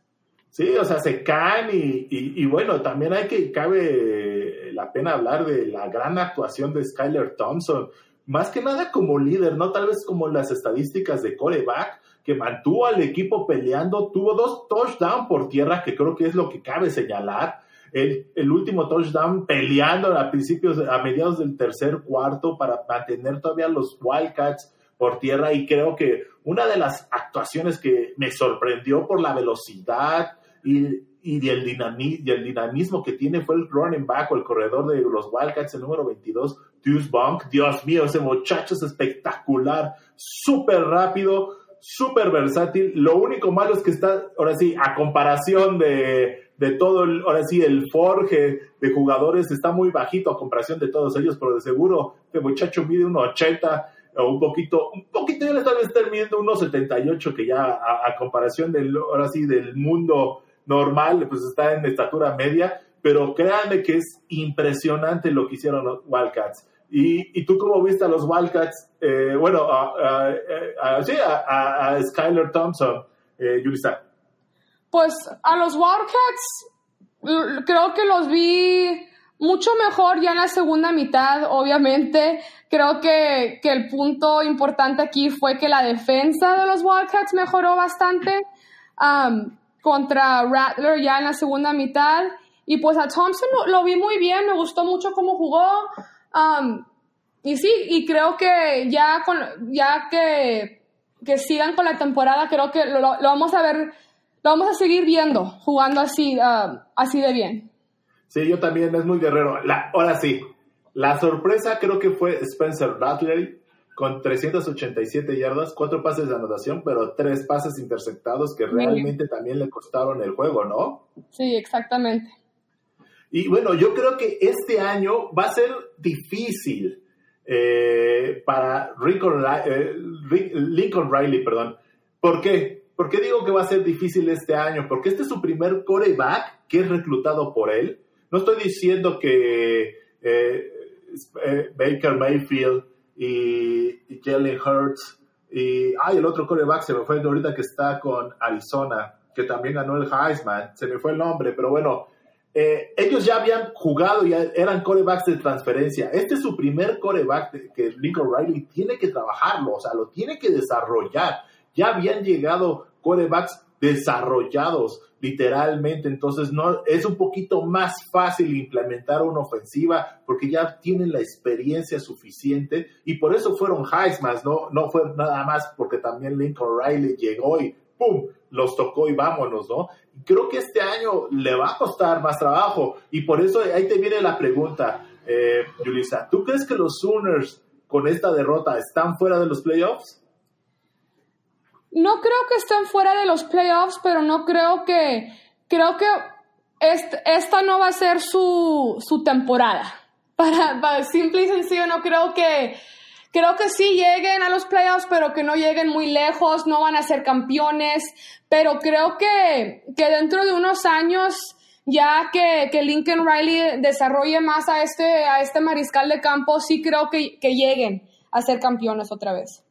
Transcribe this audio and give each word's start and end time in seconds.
Sí, 0.50 0.76
o 0.76 0.85
sea, 0.85 0.99
se 0.99 1.23
caen 1.23 1.71
y, 1.73 2.09
y, 2.11 2.45
bueno, 2.45 2.83
también 2.83 3.14
hay 3.14 3.26
que, 3.26 3.50
cabe 3.50 4.71
la 4.75 4.92
pena 4.92 5.12
hablar 5.12 5.47
de 5.47 5.66
la 5.69 5.88
gran 5.88 6.19
actuación 6.19 6.75
de 6.75 6.85
Skyler 6.85 7.37
Thompson 7.37 7.88
más 8.26 8.50
que 8.50 8.62
nada 8.62 8.90
como 8.90 9.19
líder, 9.19 9.57
no 9.57 9.73
tal 9.73 9.88
vez 9.88 10.04
como 10.07 10.28
las 10.28 10.50
estadísticas 10.50 11.23
de 11.23 11.37
coreback, 11.37 12.00
que 12.25 12.35
mantuvo 12.35 12.87
al 12.87 13.02
equipo 13.02 13.47
peleando, 13.47 14.11
tuvo 14.12 14.35
dos 14.35 14.69
touchdowns 14.69 15.26
por 15.29 15.49
tierra, 15.49 15.83
que 15.83 15.95
creo 15.95 16.14
que 16.14 16.26
es 16.26 16.35
lo 16.35 16.49
que 16.49 16.62
cabe 16.62 16.91
señalar. 16.91 17.61
El, 17.93 18.29
el, 18.35 18.50
último 18.50 18.88
touchdown 18.88 19.45
peleando 19.45 20.17
a 20.17 20.31
principios, 20.31 20.79
a 20.79 21.02
mediados 21.02 21.38
del 21.38 21.57
tercer 21.57 22.00
cuarto 22.02 22.57
para 22.57 22.83
mantener 22.88 23.41
todavía 23.41 23.69
los 23.69 23.99
Wildcats 24.00 24.73
por 24.97 25.19
tierra 25.19 25.52
y 25.52 25.67
creo 25.67 25.95
que 25.95 26.23
una 26.45 26.67
de 26.67 26.79
las 26.79 27.09
actuaciones 27.11 27.79
que 27.79 28.14
me 28.17 28.31
sorprendió 28.31 29.07
por 29.07 29.21
la 29.21 29.35
velocidad 29.35 30.38
y, 30.64 30.87
y, 31.23 31.49
el, 31.49 31.69
y 31.99 32.31
el 32.31 32.45
dinamismo 32.45 33.02
que 33.02 33.12
tiene 33.12 33.43
fue 33.43 33.57
el 33.57 33.69
running 33.69 34.07
back 34.07 34.31
o 34.33 34.37
el 34.37 34.45
corredor 34.45 34.87
de 34.87 35.00
los 35.00 35.29
Wildcats, 35.31 35.75
el 35.75 35.81
número 35.81 36.05
22, 36.05 36.57
Deuce 36.85 37.09
Bunk. 37.11 37.45
Dios 37.49 37.85
mío, 37.87 38.05
ese 38.05 38.19
muchacho 38.19 38.75
es 38.75 38.83
espectacular, 38.83 39.95
súper 40.17 40.83
rápido, 40.83 41.59
súper 41.83 42.31
versátil. 42.31 42.93
Lo 42.95 43.17
único 43.17 43.51
malo 43.51 43.75
es 43.75 43.83
que 43.83 43.91
está, 43.91 44.29
ahora 44.39 44.55
sí, 44.57 44.77
a 44.81 44.95
comparación 44.95 45.79
de, 45.79 46.51
de 46.57 46.71
todo, 46.73 47.03
el, 47.03 47.23
ahora 47.27 47.43
sí, 47.45 47.61
el 47.61 47.91
forge 47.91 48.61
de 48.81 48.93
jugadores 48.93 49.51
está 49.51 49.73
muy 49.73 49.91
bajito 49.91 50.31
a 50.31 50.39
comparación 50.39 50.79
de 50.79 50.89
todos 50.89 51.17
ellos, 51.17 51.37
pero 51.39 51.57
de 51.57 51.61
seguro 51.61 52.15
este 52.27 52.39
muchacho 52.39 52.85
mide 52.87 53.05
1,80 53.05 53.87
o 54.17 54.29
un 54.29 54.39
poquito, 54.39 54.91
un 54.91 55.07
poquito 55.07 55.45
ya 55.45 55.53
le 55.53 55.59
están 55.59 55.75
estar 55.83 56.09
midiendo 56.09 56.39
1,78 56.39 57.35
que 57.35 57.47
ya 57.47 57.65
a, 57.65 58.09
a, 58.09 58.17
comparación 58.17 58.71
del, 58.71 58.97
ahora 58.97 59.29
sí, 59.29 59.45
del 59.47 59.75
mundo 59.75 60.45
normal, 60.67 61.27
pues 61.29 61.43
está 61.43 61.75
en 61.75 61.85
estatura 61.85 62.37
media, 62.37 62.81
pero 63.01 63.35
créanme 63.35 63.83
que 63.83 63.97
es 63.97 64.21
impresionante 64.29 65.33
lo 65.33 65.49
que 65.49 65.57
hicieron 65.57 65.85
los 65.85 66.01
Wildcats. 66.07 66.69
¿Y, 66.95 67.41
y 67.41 67.47
tú 67.47 67.57
cómo 67.57 67.83
viste 67.83 68.05
a 68.05 68.09
los 68.09 68.25
Wildcats? 68.29 68.91
Eh, 69.01 69.35
bueno, 69.35 69.63
a, 69.63 70.29
a, 70.79 71.95
a, 71.95 72.03
Skyler 72.03 72.53
Thompson, 72.53 73.07
eh. 73.39 73.63
Pues 74.91 75.15
a 75.43 75.57
los 75.57 75.75
Wildcats 75.75 77.65
creo 77.65 77.95
que 77.95 78.05
los 78.05 78.29
vi 78.29 79.09
mucho 79.38 79.71
mejor 79.88 80.21
ya 80.21 80.33
en 80.33 80.37
la 80.37 80.49
segunda 80.49 80.93
mitad, 80.93 81.45
obviamente. 81.51 82.43
Creo 82.69 83.01
que, 83.01 83.59
que, 83.62 83.73
el 83.73 83.88
punto 83.88 84.43
importante 84.43 85.01
aquí 85.01 85.31
fue 85.31 85.57
que 85.57 85.71
la 85.71 85.83
defensa 85.83 86.57
de 86.59 86.66
los 86.66 86.83
Wildcats 86.83 87.33
mejoró 87.33 87.75
bastante 87.75 88.47
um, 89.01 89.57
contra 89.81 90.45
Rattler 90.45 91.01
ya 91.01 91.21
en 91.21 91.25
la 91.25 91.33
segunda 91.33 91.73
mitad. 91.73 92.25
Y 92.66 92.77
pues 92.77 92.99
a 92.99 93.09
Thompson 93.09 93.49
lo, 93.55 93.66
lo 93.66 93.83
vi 93.83 93.97
muy 93.97 94.19
bien, 94.19 94.47
me 94.47 94.53
gustó 94.53 94.85
mucho 94.85 95.12
cómo 95.12 95.37
jugó. 95.37 95.66
Um, 96.35 96.85
y 97.42 97.57
sí, 97.57 97.72
y 97.88 98.07
creo 98.07 98.37
que 98.37 98.88
ya, 98.88 99.22
con, 99.24 99.37
ya 99.72 100.09
que, 100.11 100.83
que 101.24 101.38
sigan 101.38 101.74
con 101.74 101.85
la 101.85 101.98
temporada, 101.98 102.48
creo 102.48 102.70
que 102.70 102.85
lo, 102.87 103.00
lo, 103.00 103.16
vamos 103.20 103.52
a 103.55 103.62
ver, 103.62 103.92
lo 104.42 104.50
vamos 104.50 104.68
a 104.68 104.74
seguir 104.74 105.05
viendo, 105.05 105.44
jugando 105.44 106.00
así, 106.00 106.38
uh, 106.38 106.78
así 106.94 107.20
de 107.20 107.33
bien. 107.33 107.70
Sí, 108.28 108.48
yo 108.48 108.59
también, 108.61 108.94
es 108.94 109.05
muy 109.05 109.18
guerrero. 109.18 109.62
La, 109.64 109.90
ahora 109.92 110.18
sí, 110.20 110.40
la 110.94 111.18
sorpresa 111.18 111.78
creo 111.81 111.98
que 111.98 112.12
fue 112.12 112.38
Spencer 112.42 112.98
Rattler 112.98 113.59
con 113.94 114.22
387 114.22 115.37
yardas, 115.37 115.74
cuatro 115.74 116.02
pases 116.02 116.28
de 116.28 116.35
anotación, 116.35 116.83
pero 116.85 117.12
tres 117.14 117.44
pases 117.46 117.78
interceptados 117.78 118.55
que 118.57 118.66
realmente 118.66 119.28
también 119.28 119.59
le 119.59 119.68
costaron 119.68 120.22
el 120.22 120.31
juego, 120.31 120.64
¿no? 120.64 121.09
Sí, 121.31 121.57
exactamente. 121.57 122.31
Y 123.31 123.48
bueno, 123.48 123.74
yo 123.74 123.94
creo 123.94 124.16
que 124.16 124.38
este 124.40 124.81
año 124.81 125.33
va 125.33 125.44
a 125.44 125.52
ser 125.52 125.70
difícil 125.98 127.02
eh, 127.44 128.42
para 128.44 128.94
eh, 129.66 129.94
Lincoln, 130.55 131.12
Riley, 131.12 131.44
perdón. 131.44 131.76
¿Por 132.20 132.40
qué? 132.40 132.83
¿Por 132.94 133.09
qué 133.09 133.20
digo 133.20 133.44
que 133.44 133.50
va 133.50 133.62
a 133.62 133.66
ser 133.66 133.83
difícil 133.83 134.28
este 134.28 134.55
año? 134.55 134.87
Porque 134.88 135.09
este 135.09 135.22
es 135.22 135.28
su 135.28 135.40
primer 135.40 135.85
coreback 135.85 136.66
que 136.68 136.81
es 136.81 136.88
reclutado 136.88 137.52
por 137.52 137.72
él. 137.72 138.00
No 138.31 138.38
estoy 138.38 138.62
diciendo 138.62 139.18
que 139.18 139.96
eh, 140.22 140.72
Baker 141.76 142.16
Mayfield 142.16 142.85
y, 143.16 144.20
Jalen 144.22 144.59
Hurts 144.61 145.20
y 145.50 145.94
el 146.12 146.24
otro 146.24 146.46
coreback 146.46 146.83
se 146.83 146.94
me 146.94 147.05
fue 147.05 147.20
ahorita 147.20 147.55
que 147.55 147.62
está 147.62 147.98
con 147.98 148.31
Arizona, 148.40 149.14
que 149.35 149.44
también 149.44 149.74
ganó 149.74 149.96
el 149.96 150.09
Heisman, 150.11 150.76
se 150.76 150.87
me 150.87 150.98
fue 150.98 151.12
el 151.12 151.18
nombre, 151.18 151.52
pero 151.52 151.70
bueno, 151.70 152.07
eh, 152.55 152.93
ellos 152.97 153.25
ya 153.25 153.37
habían 153.37 153.73
jugado, 153.75 154.27
y 154.27 154.35
eran 154.35 154.83
corebacks 154.83 155.25
de 155.25 155.37
transferencia. 155.37 156.11
Este 156.11 156.35
es 156.35 156.43
su 156.43 156.55
primer 156.57 156.99
coreback 156.99 157.73
que 157.75 157.95
Lincoln 157.99 158.29
Riley 158.37 158.62
tiene 158.67 158.99
que 158.99 159.09
trabajarlo, 159.09 159.75
o 159.75 159.81
sea, 159.81 159.95
lo 159.95 160.09
tiene 160.09 160.38
que 160.38 160.51
desarrollar. 160.51 161.37
Ya 161.75 161.95
habían 161.95 162.23
llegado 162.23 162.88
corebacks 163.01 163.65
desarrollados 163.81 165.01
literalmente, 165.21 166.09
entonces 166.09 166.53
no 166.53 166.85
es 166.85 167.05
un 167.05 167.17
poquito 167.17 167.62
más 167.62 167.95
fácil 168.11 168.57
implementar 168.57 169.23
una 169.23 169.41
ofensiva 169.41 170.21
porque 170.27 170.51
ya 170.51 170.79
tienen 170.81 171.12
la 171.12 171.21
experiencia 171.21 172.01
suficiente 172.01 172.88
y 173.05 173.19
por 173.19 173.35
eso 173.35 173.57
fueron 173.57 173.85
Heisman, 173.85 174.38
no 174.45 174.69
no 174.71 174.91
fue 174.91 175.03
nada 175.17 175.45
más 175.45 175.73
porque 175.77 175.99
también 175.99 176.38
Lincoln 176.38 176.79
Riley 176.85 177.17
llegó 177.17 177.61
y 177.61 177.75
pum, 178.03 178.29
los 178.51 178.77
tocó 178.77 179.09
y 179.09 179.15
vámonos, 179.15 179.69
¿no? 179.69 179.88
Creo 180.25 180.49
que 180.49 180.59
este 180.59 180.81
año 180.81 181.29
le 181.31 181.55
va 181.55 181.73
a 181.73 181.79
costar 181.79 182.21
más 182.23 182.38
trabajo 182.38 182.97
y 183.11 183.23
por 183.23 183.41
eso 183.41 183.61
ahí 183.61 183.88
te 183.88 183.99
viene 183.99 184.21
la 184.21 184.37
pregunta, 184.37 185.07
eh. 185.27 185.65
¿Tú 186.31 186.45
crees 186.45 186.67
que 186.67 186.75
los 186.75 186.99
Sooners 186.99 187.62
con 187.87 188.09
esta 188.09 188.33
derrota 188.33 188.77
están 188.79 189.17
fuera 189.17 189.38
de 189.38 189.47
los 189.47 189.62
playoffs? 189.62 190.21
No 191.93 192.21
creo 192.21 192.38
que 192.49 192.57
estén 192.57 192.87
fuera 192.87 193.15
de 193.15 193.27
los 193.27 193.45
playoffs, 193.45 194.01
pero 194.03 194.23
no 194.23 194.45
creo 194.45 194.85
que, 194.85 195.33
creo 195.69 195.97
que 195.97 196.07
esta 196.81 197.62
no 197.62 197.79
va 197.79 197.88
a 197.88 197.93
ser 197.93 198.21
su, 198.21 198.97
su 198.99 199.23
temporada. 199.23 199.85
Para, 200.37 200.81
para 200.81 201.05
simple 201.05 201.43
y 201.43 201.47
sencillo, 201.47 201.87
no 201.87 202.01
creo 202.01 202.33
que, 202.35 202.75
Creo 203.33 203.57
que 203.57 203.71
sí 203.71 203.95
lleguen 203.95 204.42
a 204.42 204.51
los 204.51 204.66
playoffs, 204.66 205.07
pero 205.09 205.33
que 205.33 205.42
no 205.42 205.55
lleguen 205.55 205.88
muy 205.88 206.11
lejos, 206.11 206.66
no 206.66 206.83
van 206.83 206.97
a 206.97 207.03
ser 207.03 207.23
campeones, 207.23 208.03
pero 208.51 208.79
creo 208.79 209.16
que, 209.16 209.85
que 209.97 210.11
dentro 210.11 210.45
de 210.45 210.53
unos 210.53 210.85
años, 210.85 211.35
ya 211.87 212.29
que, 212.31 212.68
que 212.71 212.83
Lincoln 212.83 213.27
Riley 213.27 213.81
desarrolle 213.81 214.40
más 214.40 214.68
a 214.68 214.83
este, 214.83 215.25
a 215.25 215.40
este 215.40 215.62
mariscal 215.62 216.11
de 216.11 216.21
campo, 216.21 216.61
sí 216.61 216.83
creo 216.83 217.09
que, 217.11 217.38
que 217.40 217.55
lleguen 217.55 218.07
a 218.31 218.42
ser 218.42 218.61
campeones 218.61 219.11
otra 219.11 219.33
vez. 219.33 219.64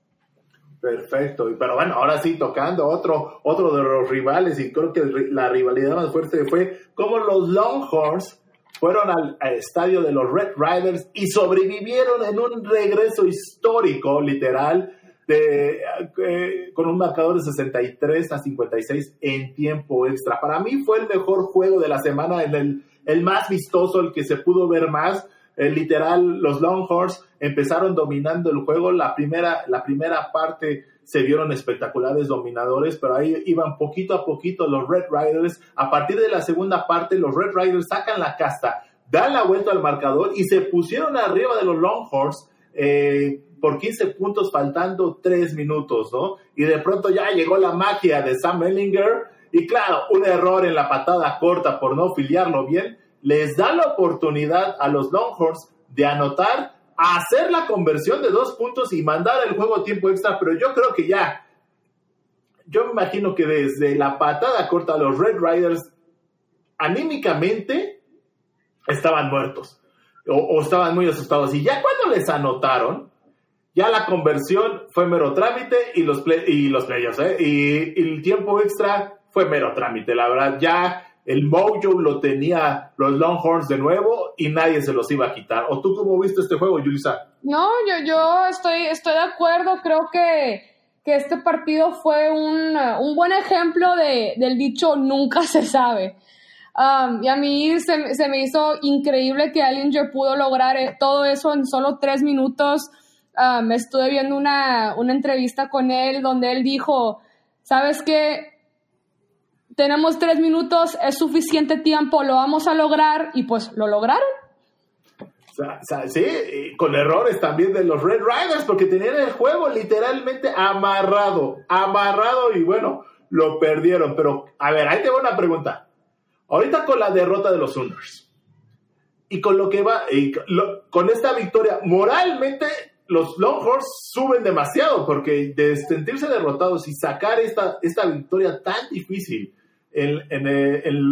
Perfecto, 0.82 1.47
pero 1.60 1.76
bueno, 1.76 1.93
ahora 1.93 2.19
sí 2.19 2.39
tocando 2.39 2.88
otro, 2.88 3.41
otro 3.43 3.76
de 3.76 3.84
los 3.84 4.10
rivales 4.10 4.60
y 4.60 4.74
creo 4.74 4.91
que 4.91 5.04
la 5.30 5.50
rivalidad 5.50 5.95
más 5.95 6.12
fuerte 6.12 6.45
fue 6.45 6.80
como 6.95 7.19
los 7.19 7.50
Longhorns 7.50 8.40
fueron 8.79 9.10
al, 9.10 9.38
estadio 9.55 10.01
de 10.01 10.12
los 10.12 10.31
Red 10.31 10.53
Riders 10.55 11.10
y 11.13 11.27
sobrevivieron 11.27 12.25
en 12.25 12.39
un 12.39 12.63
regreso 12.63 13.25
histórico, 13.25 14.21
literal, 14.21 14.97
de, 15.27 15.81
eh, 16.17 16.71
con 16.73 16.88
un 16.88 16.97
marcador 16.97 17.36
de 17.36 17.43
63 17.43 18.31
a 18.31 18.39
56 18.39 19.17
en 19.21 19.53
tiempo 19.53 20.07
extra. 20.07 20.39
Para 20.41 20.60
mí 20.60 20.84
fue 20.84 20.99
el 20.99 21.07
mejor 21.07 21.43
juego 21.51 21.79
de 21.79 21.88
la 21.88 21.99
semana, 21.99 22.43
el, 22.43 22.84
el 23.05 23.21
más 23.21 23.49
vistoso, 23.49 23.99
el 23.99 24.12
que 24.12 24.23
se 24.23 24.38
pudo 24.38 24.67
ver 24.67 24.89
más. 24.89 25.27
eh, 25.57 25.69
literal, 25.69 26.39
los 26.39 26.62
Longhorns 26.62 27.23
empezaron 27.39 27.93
dominando 27.93 28.49
el 28.51 28.60
juego. 28.65 28.91
La 28.91 29.13
primera, 29.13 29.63
la 29.67 29.84
primera 29.84 30.31
parte 30.31 30.86
se 31.12 31.24
vieron 31.24 31.52
espectaculares 31.52 32.30
dominadores, 32.30 32.95
pero 32.95 33.15
ahí 33.15 33.43
iban 33.45 33.78
poquito 33.78 34.13
a 34.13 34.24
poquito 34.24 34.65
los 34.65 34.88
Red 34.88 35.08
Riders. 35.12 35.60
A 35.76 35.91
partir 35.91 36.17
de 36.17 36.30
la 36.30 36.41
segunda 36.41 36.88
parte, 36.88 37.19
los 37.19 37.36
Red 37.36 37.52
Riders 37.54 37.89
sacan 37.89 38.21
la 38.21 38.38
casta, 38.38 38.86
dan 39.10 39.34
la 39.34 39.43
vuelta 39.43 39.71
al 39.71 39.82
marcador 39.82 40.32
y 40.34 40.45
se 40.45 40.62
pusieron 40.62 41.17
arriba 41.17 41.58
de 41.58 41.65
los 41.65 41.76
Longhorns. 41.76 42.50
Eh, 42.74 43.43
por 43.60 43.78
15 43.78 44.08
puntos 44.08 44.52
faltando 44.52 45.19
3 45.21 45.54
minutos, 45.54 46.12
¿no? 46.13 46.38
Y 46.56 46.63
de 46.63 46.80
pronto 46.80 47.10
ya 47.10 47.30
llegó 47.32 47.58
la 47.58 47.74
magia 47.74 48.21
de 48.21 48.39
Sam 48.39 48.63
Ellinger 48.63 49.26
y 49.52 49.67
claro, 49.67 50.04
un 50.12 50.26
error 50.26 50.65
en 50.65 50.74
la 50.74 50.88
patada 50.88 51.38
corta 51.39 51.80
por 51.80 51.95
no 51.95 52.15
filiarlo 52.15 52.65
bien, 52.65 52.97
les 53.21 53.56
da 53.58 53.76
la 53.76 53.84
oportunidad 53.84 54.78
a 54.80 54.88
los 54.88 55.12
Longhorns 55.12 55.76
de 55.89 56.06
anotar, 56.06 56.81
hacer 57.02 57.52
la 57.52 57.66
conversión 57.66 58.22
de 58.22 58.30
dos 58.30 58.56
puntos 58.56 58.94
y 58.94 59.02
mandar 59.02 59.48
el 59.48 59.56
juego 59.56 59.78
a 59.78 59.84
tiempo 59.84 60.10
extra, 60.10 60.38
pero 60.40 60.58
yo 60.58 60.74
creo 60.74 60.94
que 60.94 61.08
ya, 61.08 61.48
yo 62.68 62.86
me 62.86 62.92
imagino 62.92 63.34
que 63.34 63.46
desde 63.46 63.96
la 63.96 64.20
patada 64.20 64.68
corta 64.68 64.98
los 64.98 65.18
Red 65.18 65.40
Riders, 65.40 65.92
anímicamente, 66.78 68.02
estaban 68.88 69.30
muertos 69.30 69.82
o, 70.28 70.62
estaban 70.62 70.94
muy 70.94 71.08
asustados. 71.08 71.54
Y 71.54 71.64
ya 71.64 71.82
cuando 71.82 72.16
les 72.16 72.30
anotaron, 72.30 73.10
ya 73.74 73.90
la 73.90 74.06
conversión 74.06 74.84
fue 74.92 75.08
mero 75.08 75.34
trámite 75.34 75.78
y 75.96 76.04
los, 76.04 76.24
y 76.48 76.70
los 76.70 76.86
playoffs, 76.86 77.20
¿eh? 77.20 77.38
y, 77.40 78.00
el 78.00 78.22
tiempo 78.22 78.60
extra 78.62 79.20
fue 79.32 79.46
mero 79.46 79.74
trámite. 79.74 80.14
La 80.14 80.30
verdad, 80.30 80.60
ya 80.60 81.11
el 81.25 81.45
mojo 81.45 82.01
lo 82.01 82.19
tenía 82.19 82.91
los 82.97 83.12
Longhorns 83.12 83.67
de 83.67 83.77
nuevo 83.77 84.34
y 84.38 84.49
nadie 84.49 84.81
se 84.81 84.93
los 84.93 85.10
iba 85.12 85.27
a 85.27 85.34
quitar. 85.34 85.65
¿O 85.69 85.79
tú 85.81 85.95
cómo 85.95 86.19
viste 86.19 86.41
este 86.41 86.55
juego, 86.55 86.79
Yulisa? 86.79 87.27
No, 87.43 87.69
yo, 87.88 88.05
yo 88.05 88.47
estoy, 88.47 88.86
estoy 88.88 89.13
de 89.13 89.19
acuerdo. 89.19 89.77
Creo 89.84 90.10
que, 90.12 90.63
que 91.05 91.15
este 91.15 91.38
partido 91.38 91.93
fue 91.93 92.31
un, 92.31 92.75
un 92.75 93.15
buen 93.15 93.31
ejemplo 93.31 93.95
de, 93.95 94.34
del 94.38 94.57
dicho 94.57 94.95
nunca 94.95 95.41
se 95.43 95.63
sabe. 95.63 96.17
Um, 96.73 97.21
y 97.21 97.27
a 97.27 97.36
mí 97.36 97.79
se, 97.81 98.15
se, 98.15 98.29
me 98.29 98.43
hizo 98.43 98.75
increíble 98.81 99.51
que 99.51 99.62
Allinger 99.62 100.10
pudo 100.10 100.38
lograr 100.38 100.77
eh, 100.77 100.95
todo 100.97 101.25
eso 101.25 101.53
en 101.53 101.65
solo 101.67 101.99
tres 101.99 102.23
minutos. 102.23 102.89
Um, 103.38 103.71
estuve 103.71 104.10
viendo 104.10 104.38
una, 104.38 104.95
una 104.97 105.13
entrevista 105.13 105.69
con 105.69 105.91
él 105.91 106.21
donde 106.21 106.51
él 106.51 106.63
dijo, 106.63 107.19
¿sabes 107.63 108.01
qué? 108.01 108.51
Tenemos 109.75 110.19
tres 110.19 110.39
minutos, 110.39 110.97
es 111.01 111.17
suficiente 111.17 111.77
tiempo, 111.77 112.23
lo 112.23 112.36
vamos 112.36 112.67
a 112.67 112.73
lograr 112.73 113.31
y 113.34 113.43
pues 113.43 113.71
lo 113.75 113.88
lograron. 113.88 114.27
Sí, 116.07 116.25
con 116.77 116.95
errores 116.95 117.39
también 117.39 117.73
de 117.73 117.84
los 117.84 118.01
Red 118.01 118.21
Riders, 118.21 118.63
porque 118.65 118.86
tenían 118.86 119.15
el 119.15 119.31
juego 119.31 119.69
literalmente 119.69 120.51
amarrado, 120.55 121.57
amarrado 121.67 122.53
y 122.55 122.63
bueno, 122.63 123.03
lo 123.29 123.60
perdieron. 123.60 124.15
Pero, 124.15 124.45
a 124.57 124.71
ver, 124.71 124.88
ahí 124.88 125.03
tengo 125.03 125.19
una 125.19 125.36
pregunta. 125.36 125.88
Ahorita 126.47 126.86
con 126.86 126.99
la 126.99 127.12
derrota 127.12 127.51
de 127.51 127.57
los 127.57 127.73
Sooners 127.73 128.29
y 129.29 129.39
con 129.39 129.57
lo 129.57 129.69
que 129.69 129.84
va, 129.84 130.03
con 130.89 131.10
esta 131.10 131.34
victoria, 131.34 131.79
moralmente 131.84 132.65
los 133.07 133.38
Longhorns 133.38 133.86
suben 134.12 134.43
demasiado, 134.43 135.05
porque 135.05 135.53
de 135.55 135.75
sentirse 135.75 136.27
derrotados 136.27 136.88
y 136.88 136.93
sacar 136.93 137.39
esta, 137.39 137.77
esta 137.81 138.05
victoria 138.05 138.62
tan 138.63 138.89
difícil 138.89 139.53
en, 139.93 140.21
en, 140.30 140.47
eh, 140.47 140.82
en 140.86 141.12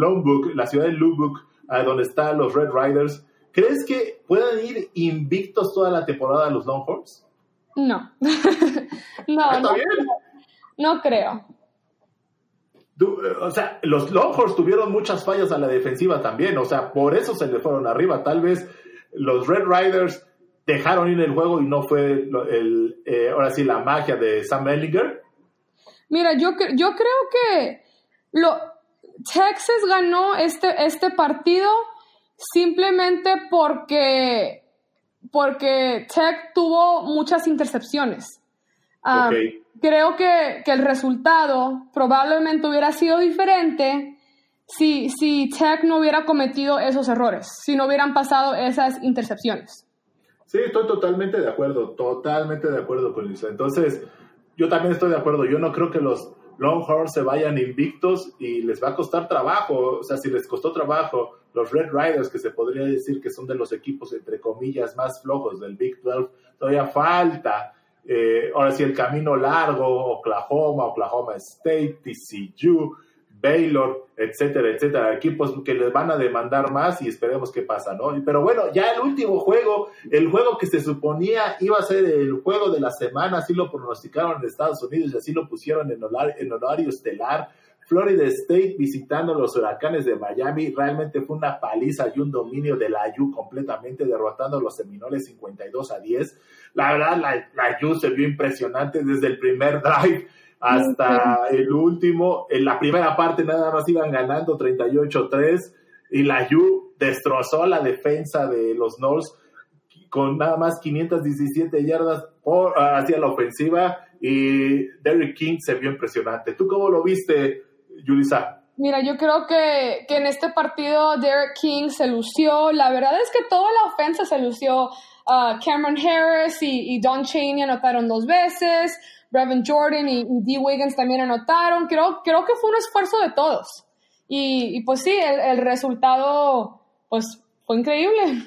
la 0.55 0.67
ciudad 0.67 0.85
de 0.85 0.93
Lubbock, 0.93 1.45
donde 1.85 2.03
están 2.03 2.37
los 2.37 2.53
Red 2.53 2.69
Riders, 2.71 3.25
¿crees 3.51 3.85
que 3.85 4.21
puedan 4.27 4.65
ir 4.65 4.89
invictos 4.95 5.73
toda 5.73 5.91
la 5.91 6.05
temporada 6.05 6.49
los 6.49 6.65
Longhorns? 6.65 7.25
No. 7.75 8.11
no, 9.27 9.59
no, 9.61 9.69
no 10.77 11.01
creo. 11.01 11.45
Eh, 12.99 13.05
o 13.41 13.51
sea, 13.51 13.79
los 13.83 14.11
Longhorns 14.11 14.55
tuvieron 14.55 14.91
muchas 14.91 15.23
fallas 15.23 15.51
a 15.51 15.57
la 15.57 15.67
defensiva 15.67 16.21
también, 16.21 16.57
o 16.57 16.65
sea, 16.65 16.91
por 16.91 17.15
eso 17.15 17.33
se 17.35 17.47
le 17.47 17.59
fueron 17.59 17.87
arriba. 17.87 18.23
Tal 18.23 18.41
vez 18.41 18.67
los 19.13 19.47
Red 19.47 19.65
Riders 19.65 20.25
dejaron 20.65 21.09
ir 21.09 21.19
el 21.19 21.33
juego 21.33 21.59
y 21.61 21.65
no 21.65 21.83
fue 21.83 22.11
el, 22.11 23.01
eh, 23.05 23.29
ahora 23.29 23.51
sí 23.51 23.63
la 23.63 23.79
magia 23.79 24.15
de 24.17 24.43
Sam 24.43 24.67
Ellinger. 24.67 25.23
Mira, 26.09 26.33
yo, 26.33 26.51
yo 26.75 26.91
creo 26.95 27.29
que 27.31 27.83
lo, 28.31 28.57
Texas 29.25 29.81
ganó 29.87 30.35
este, 30.35 30.85
este 30.85 31.11
partido 31.11 31.69
simplemente 32.37 33.31
porque, 33.49 34.63
porque 35.31 36.07
Tech 36.13 36.53
tuvo 36.53 37.03
muchas 37.03 37.47
intercepciones. 37.47 38.41
Ah, 39.03 39.29
creo 39.81 40.15
que, 40.15 40.63
el 40.65 40.83
resultado 40.83 41.83
probablemente 41.93 42.67
hubiera 42.67 42.91
sido 42.91 43.17
diferente 43.19 44.17
si, 44.67 45.09
si 45.09 45.49
Tech 45.49 45.83
no 45.83 45.97
hubiera 45.97 46.25
cometido 46.25 46.79
esos 46.79 47.09
errores, 47.09 47.47
si 47.63 47.75
no 47.75 47.87
hubieran 47.87 48.13
pasado 48.13 48.55
esas 48.55 49.01
intercepciones. 49.03 49.85
Sí, 50.45 50.59
estoy 50.65 50.87
totalmente 50.87 51.39
de 51.39 51.47
acuerdo, 51.47 51.91
totalmente 51.91 52.69
de 52.69 52.79
acuerdo 52.79 53.13
con 53.13 53.31
eso. 53.31 53.47
Entonces, 53.47 54.03
yo 54.57 54.67
también 54.67 54.93
estoy 54.93 55.11
de 55.11 55.17
acuerdo. 55.17 55.45
Yo 55.45 55.59
no 55.59 55.71
creo 55.71 55.91
que 55.91 55.99
los 55.99 56.33
Longhorns 56.59 57.13
se 57.13 57.21
vayan 57.21 57.57
invictos 57.57 58.33
y 58.37 58.61
les 58.61 58.83
va 58.83 58.89
a 58.89 58.95
costar 58.95 59.27
trabajo. 59.27 59.99
O 59.99 60.03
sea, 60.03 60.17
si 60.17 60.29
les 60.29 60.45
costó 60.45 60.71
trabajo 60.71 61.39
los 61.53 61.71
Red 61.71 61.91
Riders, 61.91 62.29
que 62.29 62.37
se 62.37 62.51
podría 62.51 62.83
decir 62.83 63.21
que 63.21 63.29
son 63.29 63.47
de 63.47 63.55
los 63.55 63.71
equipos, 63.71 64.13
entre 64.13 64.39
comillas, 64.39 64.95
más 64.95 65.21
flojos 65.21 65.59
del 65.59 65.75
Big 65.75 66.01
12, 66.01 66.29
todavía 66.59 66.85
falta. 66.85 67.73
Eh, 68.05 68.51
ahora 68.53 68.71
sí, 68.71 68.83
el 68.83 68.93
camino 68.93 69.35
largo, 69.35 69.87
Oklahoma, 70.17 70.85
Oklahoma 70.85 71.35
State, 71.35 71.99
TCU, 72.03 72.95
Baylor, 73.41 74.08
etcétera, 74.17 74.69
etcétera, 74.69 75.13
equipos 75.13 75.63
que 75.63 75.73
les 75.73 75.93
van 75.93 76.12
a 76.12 76.17
demandar 76.17 76.71
más 76.71 77.02
y 77.02 77.08
esperemos 77.08 77.52
qué 77.52 77.62
pasa, 77.62 77.93
¿no? 77.93 78.13
Pero 78.25 78.41
bueno, 78.41 78.63
ya 78.73 78.91
el 78.91 79.02
último 79.02 79.39
juego, 79.39 79.89
el 80.12 80.30
juego 80.30 80.58
que 80.58 80.67
se 80.67 80.82
suponía 80.82 81.56
iba 81.62 81.78
a 81.78 81.84
ser 81.84 82.04
el 82.04 82.34
juego 82.41 82.69
de 82.69 82.82
la 82.82 82.91
semana, 82.91 83.38
así 83.38 83.54
lo 83.54 83.71
pronosticaron 83.71 84.41
en 84.41 84.47
Estados 84.47 84.84
Unidos 84.84 85.13
y 85.13 85.17
así 85.17 85.32
lo 85.32 85.47
pusieron 85.47 85.89
en 85.91 86.04
horario, 86.04 86.56
horario 86.56 86.89
estelar. 86.89 87.49
Florida 87.88 88.23
State 88.25 88.75
visitando 88.78 89.34
los 89.34 89.56
huracanes 89.56 90.06
de 90.06 90.15
Miami, 90.15 90.71
realmente 90.75 91.21
fue 91.21 91.38
una 91.38 91.60
paliza 91.60 92.12
y 92.13 92.19
un 92.19 92.30
dominio 92.30 92.75
de 92.75 92.88
la 92.88 93.12
U 93.17 93.32
completamente 93.32 94.06
derrotando 94.06 94.58
a 94.58 94.62
los 94.62 94.75
Seminoles 94.75 95.25
52 95.25 95.91
a 95.91 95.99
10. 95.99 96.38
La 96.75 96.91
verdad, 96.91 97.17
la, 97.17 97.49
la 97.56 97.99
se 97.99 98.10
vio 98.12 98.28
impresionante 98.28 99.04
desde 99.04 99.25
el 99.25 99.39
primer 99.39 99.82
drive 99.82 100.28
hasta 100.59 101.47
el 101.51 101.71
último. 101.71 102.47
En 102.49 102.65
la 102.65 102.79
primera 102.79 103.15
parte 103.15 103.43
nada 103.43 103.71
más 103.71 103.87
iban 103.87 104.11
ganando 104.11 104.57
38-3 104.57 105.59
y 106.11 106.23
la 106.23 106.47
U 106.51 106.93
destrozó 106.97 107.65
la 107.65 107.79
defensa 107.79 108.47
de 108.47 108.75
los 108.75 108.97
Knolls 108.97 109.33
con 110.09 110.37
nada 110.37 110.57
más 110.57 110.79
517 110.81 111.85
yardas 111.85 112.25
por, 112.43 112.73
hacia 112.75 113.19
la 113.19 113.27
ofensiva 113.27 113.99
y 114.19 114.87
Derrick 115.01 115.37
King 115.37 115.57
se 115.59 115.75
vio 115.75 115.91
impresionante. 115.91 116.53
¿Tú 116.53 116.67
cómo 116.67 116.89
lo 116.89 117.03
viste, 117.03 117.63
Yulisa? 118.03 118.63
Mira, 118.77 119.01
yo 119.03 119.17
creo 119.17 119.45
que, 119.45 120.05
que, 120.07 120.17
en 120.17 120.25
este 120.25 120.49
partido 120.49 121.17
Derrick 121.17 121.53
King 121.59 121.89
se 121.89 122.07
lució. 122.07 122.71
La 122.71 122.91
verdad 122.91 123.13
es 123.21 123.29
que 123.31 123.45
toda 123.49 123.69
la 123.71 123.93
ofensa 123.93 124.25
se 124.25 124.39
lució. 124.39 124.85
Uh, 125.27 125.59
Cameron 125.63 125.97
Harris 125.97 126.61
y, 126.63 126.95
y 126.95 127.01
Don 127.01 127.23
Chaney 127.23 127.61
anotaron 127.61 128.07
dos 128.07 128.25
veces. 128.25 128.97
Brevin 129.31 129.63
Jordan 129.65 130.07
y, 130.09 130.25
D. 130.41 130.57
Wiggins 130.59 130.95
también 130.95 131.21
anotaron. 131.21 131.87
Creo, 131.87 132.21
creo 132.23 132.45
que 132.45 132.55
fue 132.55 132.69
un 132.69 132.77
esfuerzo 132.77 133.19
de 133.19 133.31
todos. 133.31 133.85
Y, 134.27 134.83
pues 134.83 135.01
sí, 135.01 135.11
el, 135.11 135.57
resultado 135.57 136.81
pues 137.09 137.43
fue 137.65 137.77
increíble. 137.77 138.43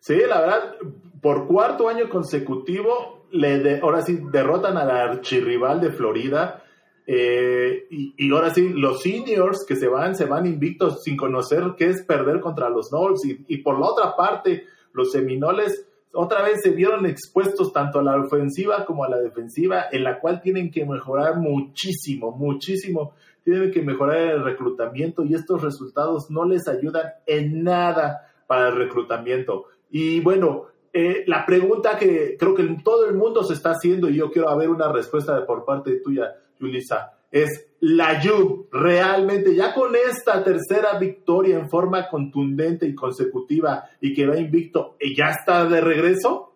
Sí, 0.00 0.16
la 0.26 0.40
verdad, 0.40 0.76
por 1.20 1.46
cuarto 1.46 1.88
año 1.88 2.08
consecutivo, 2.08 3.26
le 3.30 3.80
ahora 3.80 4.00
sí 4.00 4.18
derrotan 4.30 4.78
al 4.78 4.90
archirrival 4.90 5.80
de 5.80 5.92
Florida. 5.92 6.62
Eh, 7.06 7.86
y, 7.90 8.32
ahora 8.32 8.48
sí, 8.48 8.70
los 8.70 9.02
seniors 9.02 9.66
que 9.66 9.76
se 9.76 9.88
van, 9.88 10.14
se 10.14 10.24
van 10.24 10.46
invictos 10.46 11.02
sin 11.02 11.18
conocer 11.18 11.74
qué 11.76 11.90
es 11.90 12.02
perder 12.02 12.40
contra 12.40 12.70
los 12.70 12.88
Knolls. 12.88 13.26
Y, 13.26 13.44
y 13.48 13.58
por 13.58 13.78
la 13.78 13.86
otra 13.88 14.16
parte, 14.16 14.64
los 14.94 15.12
Seminoles 15.12 15.86
otra 16.14 16.42
vez 16.42 16.62
se 16.62 16.70
vieron 16.70 17.06
expuestos 17.06 17.72
tanto 17.72 17.98
a 17.98 18.02
la 18.02 18.16
ofensiva 18.16 18.84
como 18.84 19.04
a 19.04 19.08
la 19.08 19.20
defensiva, 19.20 19.86
en 19.90 20.04
la 20.04 20.20
cual 20.20 20.40
tienen 20.40 20.70
que 20.70 20.86
mejorar 20.86 21.38
muchísimo, 21.38 22.30
muchísimo. 22.32 23.14
Tienen 23.42 23.70
que 23.70 23.82
mejorar 23.82 24.16
el 24.18 24.44
reclutamiento 24.44 25.24
y 25.24 25.34
estos 25.34 25.62
resultados 25.62 26.30
no 26.30 26.44
les 26.44 26.66
ayudan 26.68 27.12
en 27.26 27.62
nada 27.62 28.32
para 28.46 28.68
el 28.68 28.76
reclutamiento. 28.76 29.66
Y 29.90 30.20
bueno, 30.20 30.66
eh, 30.92 31.24
la 31.26 31.44
pregunta 31.44 31.98
que 31.98 32.36
creo 32.38 32.54
que 32.54 32.64
todo 32.82 33.06
el 33.06 33.14
mundo 33.14 33.42
se 33.42 33.54
está 33.54 33.72
haciendo 33.72 34.08
y 34.08 34.16
yo 34.16 34.30
quiero 34.30 34.48
haber 34.48 34.70
una 34.70 34.90
respuesta 34.90 35.44
por 35.44 35.64
parte 35.64 36.00
tuya, 36.00 36.36
Julissa. 36.58 37.18
es 37.30 37.66
la 37.84 38.18
Juve. 38.20 38.66
Realmente, 38.72 39.54
ya 39.54 39.74
con 39.74 39.94
esta 39.94 40.42
tercera 40.42 40.98
victoria 40.98 41.58
en 41.58 41.68
forma 41.68 42.08
contundente 42.08 42.86
y 42.86 42.94
consecutiva 42.94 43.84
y 44.00 44.14
que 44.14 44.26
va 44.26 44.38
invicto, 44.38 44.96
¿ya 45.14 45.26
está 45.26 45.66
de 45.66 45.82
regreso? 45.82 46.54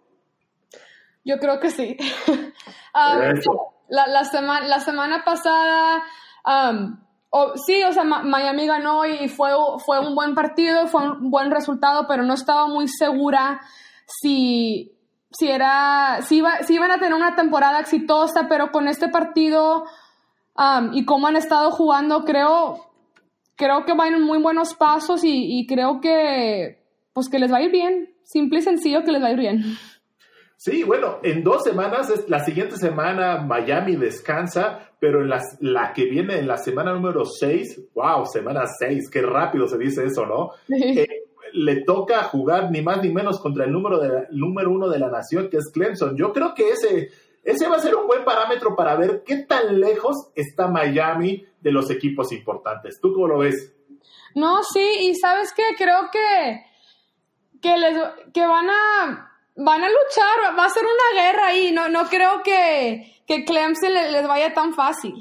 Yo 1.25 1.39
creo 1.39 1.61
que 1.61 1.71
sí. 1.71 1.99
la, 2.95 4.07
la, 4.07 4.25
semana, 4.25 4.67
la 4.67 4.81
semana 4.81 5.23
pasada, 5.23 6.03
sí, 7.67 7.83
o 7.83 7.93
sea, 7.93 8.05
Miami 8.05 8.67
ganó 8.67 9.05
y 9.05 9.29
fue, 9.29 9.51
fue 9.85 10.01
un 10.01 10.15
buen 10.15 10.35
partido, 10.35 10.87
fue 10.87 11.11
un 11.11 11.31
buen 11.31 11.51
resultado, 11.51 12.07
pero 12.09 12.23
no 12.23 12.33
estaba 12.33 12.67
muy 12.69 12.89
segura 12.89 13.61
si, 14.07 14.97
si, 15.31 15.51
era, 15.51 16.21
si, 16.23 16.39
iba, 16.39 16.63
si 16.63 16.75
iban 16.75 16.91
a 16.91 16.99
tener 16.99 17.13
una 17.13 17.37
temporada 17.37 17.81
exitosa, 17.81 18.47
pero 18.49 18.71
con 18.73 18.89
este 18.89 19.09
partido 19.09 19.85
y 20.93 21.05
cómo 21.05 21.27
han 21.27 21.37
estado 21.37 21.71
jugando, 21.71 22.25
creo, 22.25 22.87
creo 23.57 23.85
que 23.85 23.95
van 23.95 24.15
en 24.15 24.23
muy 24.23 24.39
buenos 24.39 24.75
pasos 24.75 25.25
y, 25.25 25.59
y 25.59 25.67
creo 25.67 26.01
que, 26.01 26.83
pues 27.13 27.29
que 27.29 27.39
les 27.39 27.53
va 27.53 27.59
a 27.59 27.63
ir 27.63 27.71
bien. 27.71 28.15
Simple 28.25 28.59
y 28.59 28.63
sencillo 28.63 29.05
que 29.05 29.13
les 29.13 29.23
va 29.23 29.29
a 29.29 29.33
ir 29.33 29.39
bien. 29.39 29.65
Sí, 30.59 30.83
bueno, 30.83 31.21
en 31.23 31.45
dos 31.45 31.63
semanas, 31.63 32.13
la 32.27 32.45
siguiente 32.45 32.77
semana 32.77 33.39
Miami 33.39 33.95
descansa, 33.95 34.91
pero 34.99 35.23
en 35.23 35.31
la 35.61 35.93
que 35.93 36.07
viene 36.07 36.39
en 36.39 36.49
la 36.49 36.57
semana 36.57 36.93
número 36.93 37.25
6, 37.25 37.91
wow, 37.95 38.27
semana 38.27 38.65
6, 38.67 39.09
qué 39.09 39.23
rápido 39.23 39.69
se 39.69 39.79
dice 39.79 40.05
eso, 40.05 40.27
¿no? 40.27 40.51
Eh, 40.69 41.07
le 41.53 41.83
toca 41.85 42.25
jugar 42.25 42.71
ni 42.71 42.83
más 42.83 43.01
ni 43.03 43.11
menos 43.11 43.41
contra 43.41 43.65
el 43.65 43.73
número, 43.73 44.01
de, 44.01 44.27
número 44.33 44.71
uno 44.71 44.89
de 44.89 44.99
la 44.99 45.09
nación, 45.09 45.49
que 45.49 45.59
es 45.59 45.71
Clemson. 45.73 46.17
Yo 46.17 46.33
creo 46.33 46.53
que 46.55 46.71
ese, 46.71 47.09
ese 47.49 47.67
va 47.67 47.77
a 47.77 47.81
ser 47.81 47.95
un 47.95 48.07
buen 48.07 48.25
parámetro 48.27 48.77
para 48.77 48.95
ver 48.95 49.23
qué 49.25 49.39
tan 49.39 49.81
lejos 49.81 50.31
está 50.35 50.69
Miami 50.69 51.47
de 51.63 51.73
los 51.73 51.91
equipos 51.91 52.31
importantes. 52.33 53.01
¿Tú 53.01 53.15
cómo 53.15 53.27
lo 53.27 53.39
ves? 53.39 53.75
No, 54.35 54.63
sí, 54.63 54.87
y 55.01 55.15
sabes 55.15 55.55
qué, 55.55 55.63
creo 55.77 56.11
que, 56.13 56.61
que, 57.63 57.79
les, 57.79 57.97
que 58.35 58.47
van 58.47 58.69
a 58.69 59.33
van 59.57 59.83
a 59.83 59.89
luchar, 59.89 60.59
va 60.59 60.67
a 60.67 60.69
ser 60.69 60.85
una 60.85 61.23
guerra 61.23 61.47
ahí, 61.47 61.73
no, 61.73 61.89
no 61.89 62.05
creo 62.05 62.43
que, 62.45 63.15
que 63.27 63.47
Clemson 63.47 63.95
les, 63.95 64.29
vaya 64.29 64.53
tan 64.53 64.75
fácil. 64.75 65.15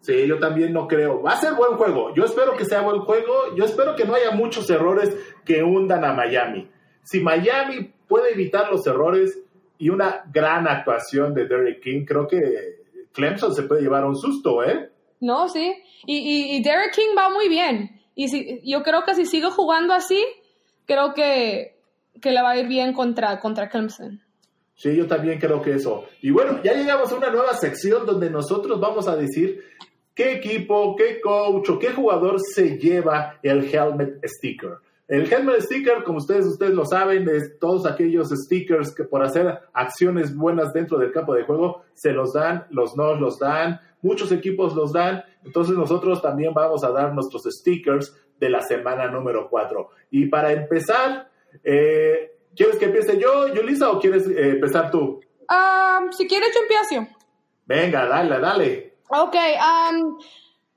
Sí, 0.00 0.26
yo 0.26 0.38
también 0.38 0.74
no 0.74 0.86
creo. 0.86 1.22
Va 1.22 1.32
a 1.32 1.40
ser 1.40 1.54
buen 1.54 1.76
juego. 1.76 2.14
Yo 2.14 2.24
espero 2.24 2.54
que 2.54 2.66
sea 2.66 2.82
buen 2.82 3.00
juego. 3.00 3.54
Yo 3.56 3.64
espero 3.64 3.96
que 3.96 4.04
no 4.04 4.14
haya 4.14 4.30
muchos 4.30 4.68
errores 4.70 5.14
que 5.44 5.62
hundan 5.62 6.04
a 6.04 6.12
Miami. 6.12 6.70
Si 7.02 7.20
Miami 7.20 7.92
puede 8.06 8.32
evitar 8.32 8.70
los 8.70 8.86
errores 8.86 9.38
y 9.78 9.88
una 9.90 10.24
gran 10.32 10.66
actuación 10.68 11.34
de 11.34 11.46
Derek 11.46 11.80
King, 11.80 12.04
creo 12.04 12.26
que 12.26 12.38
Clemson 13.12 13.54
se 13.54 13.62
puede 13.62 13.82
llevar 13.82 14.04
un 14.04 14.16
susto, 14.16 14.62
¿eh? 14.64 14.90
No, 15.20 15.48
sí. 15.48 15.74
Y, 16.06 16.56
y, 16.56 16.62
Derek 16.62 16.94
King 16.94 17.16
va 17.16 17.28
muy 17.30 17.48
bien. 17.48 18.00
Y 18.14 18.28
si, 18.28 18.60
yo 18.64 18.82
creo 18.82 19.04
que 19.04 19.14
si 19.14 19.26
sigo 19.26 19.50
jugando 19.50 19.94
así, 19.94 20.24
creo 20.86 21.14
que 21.14 21.78
que 22.20 22.30
le 22.32 22.42
va 22.42 22.50
a 22.50 22.58
ir 22.58 22.66
bien 22.66 22.92
contra, 22.92 23.38
contra 23.40 23.68
Clemson. 23.68 24.20
Sí, 24.74 24.94
yo 24.94 25.06
también 25.06 25.38
creo 25.38 25.60
que 25.60 25.74
eso. 25.74 26.04
Y 26.22 26.30
bueno, 26.30 26.60
ya 26.62 26.74
llegamos 26.74 27.10
a 27.10 27.16
una 27.16 27.30
nueva 27.30 27.54
sección 27.54 28.06
donde 28.06 28.30
nosotros 28.30 28.80
vamos 28.80 29.08
a 29.08 29.16
decir 29.16 29.64
qué 30.14 30.32
equipo, 30.32 30.94
qué 30.96 31.20
coach 31.20 31.70
o 31.70 31.78
qué 31.78 31.88
jugador 31.88 32.36
se 32.40 32.78
lleva 32.78 33.38
el 33.42 33.64
helmet 33.72 34.20
sticker. 34.24 34.78
El 35.08 35.32
helmet 35.32 35.62
sticker, 35.62 36.04
como 36.04 36.18
ustedes, 36.18 36.46
ustedes 36.46 36.74
lo 36.74 36.84
saben, 36.84 37.28
es 37.28 37.58
todos 37.58 37.86
aquellos 37.86 38.28
stickers 38.28 38.94
que 38.94 39.04
por 39.04 39.22
hacer 39.22 39.58
acciones 39.72 40.36
buenas 40.36 40.72
dentro 40.72 40.98
del 40.98 41.12
campo 41.12 41.34
de 41.34 41.44
juego 41.44 41.82
se 41.94 42.12
los 42.12 42.34
dan, 42.34 42.66
los 42.70 42.96
no 42.96 43.14
los 43.14 43.38
dan, 43.38 43.80
muchos 44.02 44.30
equipos 44.32 44.76
los 44.76 44.92
dan, 44.92 45.24
entonces 45.44 45.76
nosotros 45.76 46.20
también 46.20 46.52
vamos 46.52 46.84
a 46.84 46.90
dar 46.90 47.14
nuestros 47.14 47.44
stickers 47.44 48.14
de 48.38 48.50
la 48.50 48.60
semana 48.60 49.10
número 49.10 49.48
4. 49.48 49.88
Y 50.10 50.26
para 50.26 50.52
empezar, 50.52 51.30
eh, 51.64 52.38
¿Quieres 52.58 52.76
que 52.76 52.86
empiece 52.86 53.16
yo, 53.20 53.54
Yulisa, 53.54 53.88
o 53.88 54.00
quieres 54.00 54.26
eh, 54.26 54.50
empezar 54.50 54.90
tú? 54.90 55.20
Um, 55.48 56.10
si 56.10 56.26
quieres, 56.26 56.50
yo 56.52 56.60
empiezo. 56.62 57.14
Venga, 57.66 58.06
dale, 58.06 58.40
dale. 58.40 58.98
Ok, 59.10 59.34
um, 59.34 60.18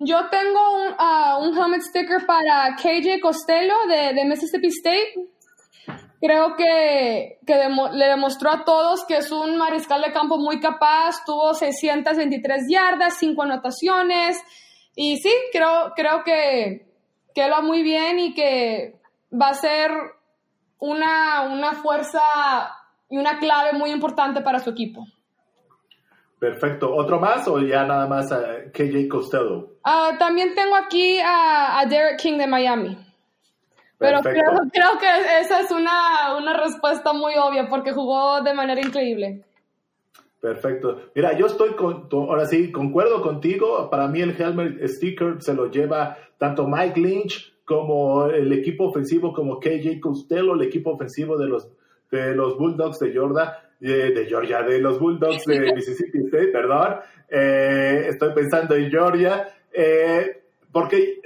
yo 0.04 0.30
tengo 0.30 0.60
un, 0.74 0.94
uh, 0.94 1.48
un, 1.48 1.58
helmet 1.58 1.82
sticker 1.82 2.26
para 2.26 2.76
KJ 2.76 3.20
Costello 3.22 3.76
de, 3.88 4.26
Mississippi 4.26 4.68
State. 4.68 5.14
Creo 6.20 6.56
que, 6.56 7.40
que 7.46 7.70
le 7.94 8.06
demostró 8.06 8.52
a 8.52 8.64
todos 8.64 9.06
que 9.06 9.18
es 9.18 9.32
un 9.32 9.58
mariscal 9.58 10.02
de 10.02 10.12
campo 10.12 10.38
muy 10.38 10.60
capaz. 10.60 11.24
Tuvo 11.24 11.54
623 11.54 12.64
yardas, 12.68 13.18
5 13.20 13.44
anotaciones. 13.44 14.40
Y 14.96 15.18
sí, 15.18 15.32
creo, 15.52 15.94
creo 15.96 16.24
que, 16.24 16.88
que 17.36 17.48
lo 17.48 17.52
va 17.52 17.62
muy 17.62 17.84
bien 17.84 18.20
y 18.20 18.34
que 18.34 19.00
va 19.32 19.50
a 19.50 19.54
ser 19.54 19.92
una, 20.80 21.42
una 21.44 21.74
fuerza 21.74 22.22
y 23.08 23.18
una 23.18 23.38
clave 23.38 23.74
muy 23.78 23.92
importante 23.92 24.42
para 24.42 24.60
su 24.60 24.72
equipo. 24.72 25.06
Perfecto. 26.42 26.92
¿Otro 26.92 27.20
más 27.20 27.48
o 27.48 27.60
ya 27.60 27.86
nada 27.86 28.08
más 28.08 28.32
a 28.32 28.72
KJ 28.74 29.08
Costello? 29.08 29.76
Ah, 29.84 30.16
también 30.18 30.56
tengo 30.56 30.76
aquí 30.76 31.20
a, 31.24 31.86
Derek 31.88 32.20
King 32.20 32.40
de 32.40 32.48
Miami. 32.48 32.98
Pero 34.00 34.22
creo, 34.22 34.50
creo, 34.74 34.98
que 35.00 35.40
esa 35.40 35.60
es 35.60 35.70
una, 35.70 36.36
una, 36.36 36.58
respuesta 36.58 37.14
muy 37.14 37.34
obvia 37.36 37.70
porque 37.70 37.92
jugó 37.92 38.42
de 38.42 38.56
manera 38.56 38.82
increíble. 38.82 39.46
Perfecto. 40.40 41.12
Mira, 41.14 41.38
yo 41.38 41.46
estoy 41.46 41.76
con, 41.76 42.10
ahora 42.12 42.48
sí, 42.48 42.72
concuerdo 42.72 43.22
contigo. 43.22 43.88
Para 43.92 44.08
mí 44.08 44.22
el 44.22 44.32
helmet 44.32 44.84
sticker 44.88 45.44
se 45.44 45.54
lo 45.54 45.70
lleva 45.70 46.18
tanto 46.40 46.66
Mike 46.66 47.00
Lynch 47.00 47.54
como 47.66 48.26
el 48.26 48.52
equipo 48.52 48.86
ofensivo 48.86 49.32
como 49.32 49.60
KJ 49.60 50.00
Costello, 50.00 50.56
el 50.56 50.64
equipo 50.64 50.94
ofensivo 50.94 51.38
de 51.38 51.46
los, 51.46 51.70
de 52.10 52.34
los 52.34 52.58
Bulldogs 52.58 52.98
de 52.98 53.14
De, 53.82 54.26
Georgia, 54.30 54.62
de 54.62 54.80
los 54.80 55.00
Bulldogs 55.00 55.44
de 55.46 55.60
Mississippi 55.76 56.20
State, 56.26 56.50
perdón, 56.50 56.98
eh, 57.28 58.06
estoy 58.10 58.32
pensando 58.34 58.76
en 58.76 58.92
Georgia, 58.92 59.48
eh, 59.74 60.44
porque 60.72 61.20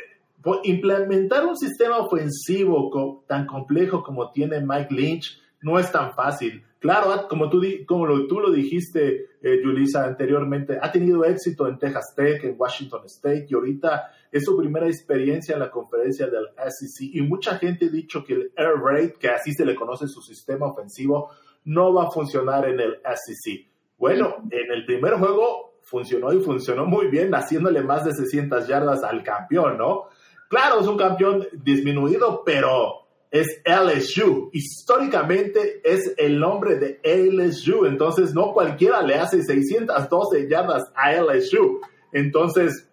implementar 0.63 1.45
un 1.45 1.57
sistema 1.57 1.97
ofensivo 1.97 3.23
tan 3.27 3.45
complejo 3.45 4.01
como 4.03 4.31
tiene 4.31 4.61
Mike 4.61 4.93
Lynch 4.93 5.41
no 5.61 5.79
es 5.79 5.91
tan 5.91 6.13
fácil. 6.13 6.63
Claro, 6.79 7.11
ah, 7.11 7.27
como 7.27 7.49
tú, 7.49 7.59
como 7.87 8.05
lo, 8.05 8.27
tú 8.27 8.39
lo 8.39 8.51
dijiste, 8.51 9.25
eh, 9.41 9.59
Julissa, 9.63 10.05
anteriormente, 10.05 10.77
ha 10.79 10.91
tenido 10.91 11.25
éxito 11.25 11.67
en 11.67 11.79
Texas 11.79 12.13
Tech, 12.15 12.43
en 12.43 12.53
Washington 12.55 13.01
State, 13.05 13.47
y 13.49 13.55
ahorita 13.55 14.11
es 14.31 14.45
su 14.45 14.55
primera 14.55 14.85
experiencia 14.85 15.53
en 15.53 15.61
la 15.61 15.71
conferencia 15.71 16.27
del 16.27 16.49
SEC. 16.55 17.09
Y 17.15 17.21
mucha 17.21 17.57
gente 17.57 17.85
ha 17.85 17.89
dicho 17.89 18.23
que 18.23 18.33
el 18.33 18.51
Air 18.55 18.75
Raid, 18.79 19.11
que 19.13 19.29
así 19.29 19.51
se 19.53 19.65
le 19.65 19.73
conoce 19.73 20.07
su 20.07 20.21
sistema 20.21 20.67
ofensivo, 20.67 21.31
no 21.65 21.93
va 21.93 22.05
a 22.05 22.11
funcionar 22.11 22.67
en 22.67 22.79
el 22.79 23.01
SEC. 23.03 23.67
Bueno, 23.97 24.37
en 24.49 24.71
el 24.71 24.85
primer 24.85 25.15
juego 25.15 25.79
funcionó 25.81 26.33
y 26.33 26.41
funcionó 26.41 26.85
muy 26.85 27.07
bien, 27.07 27.33
haciéndole 27.33 27.81
más 27.81 28.05
de 28.05 28.13
600 28.13 28.67
yardas 28.67 29.03
al 29.03 29.23
campeón, 29.23 29.77
¿no? 29.77 30.05
Claro, 30.49 30.79
es 30.81 30.87
un 30.87 30.97
campeón 30.97 31.47
disminuido, 31.53 32.43
pero 32.45 33.05
es 33.31 33.61
LSU. 33.65 34.49
Históricamente 34.53 35.81
es 35.83 36.13
el 36.17 36.39
nombre 36.39 36.75
de 36.75 36.99
LSU, 37.03 37.85
entonces 37.85 38.33
no 38.33 38.53
cualquiera 38.53 39.01
le 39.01 39.15
hace 39.15 39.43
612 39.43 40.47
yardas 40.47 40.83
a 40.95 41.13
LSU. 41.13 41.81
Entonces, 42.11 42.89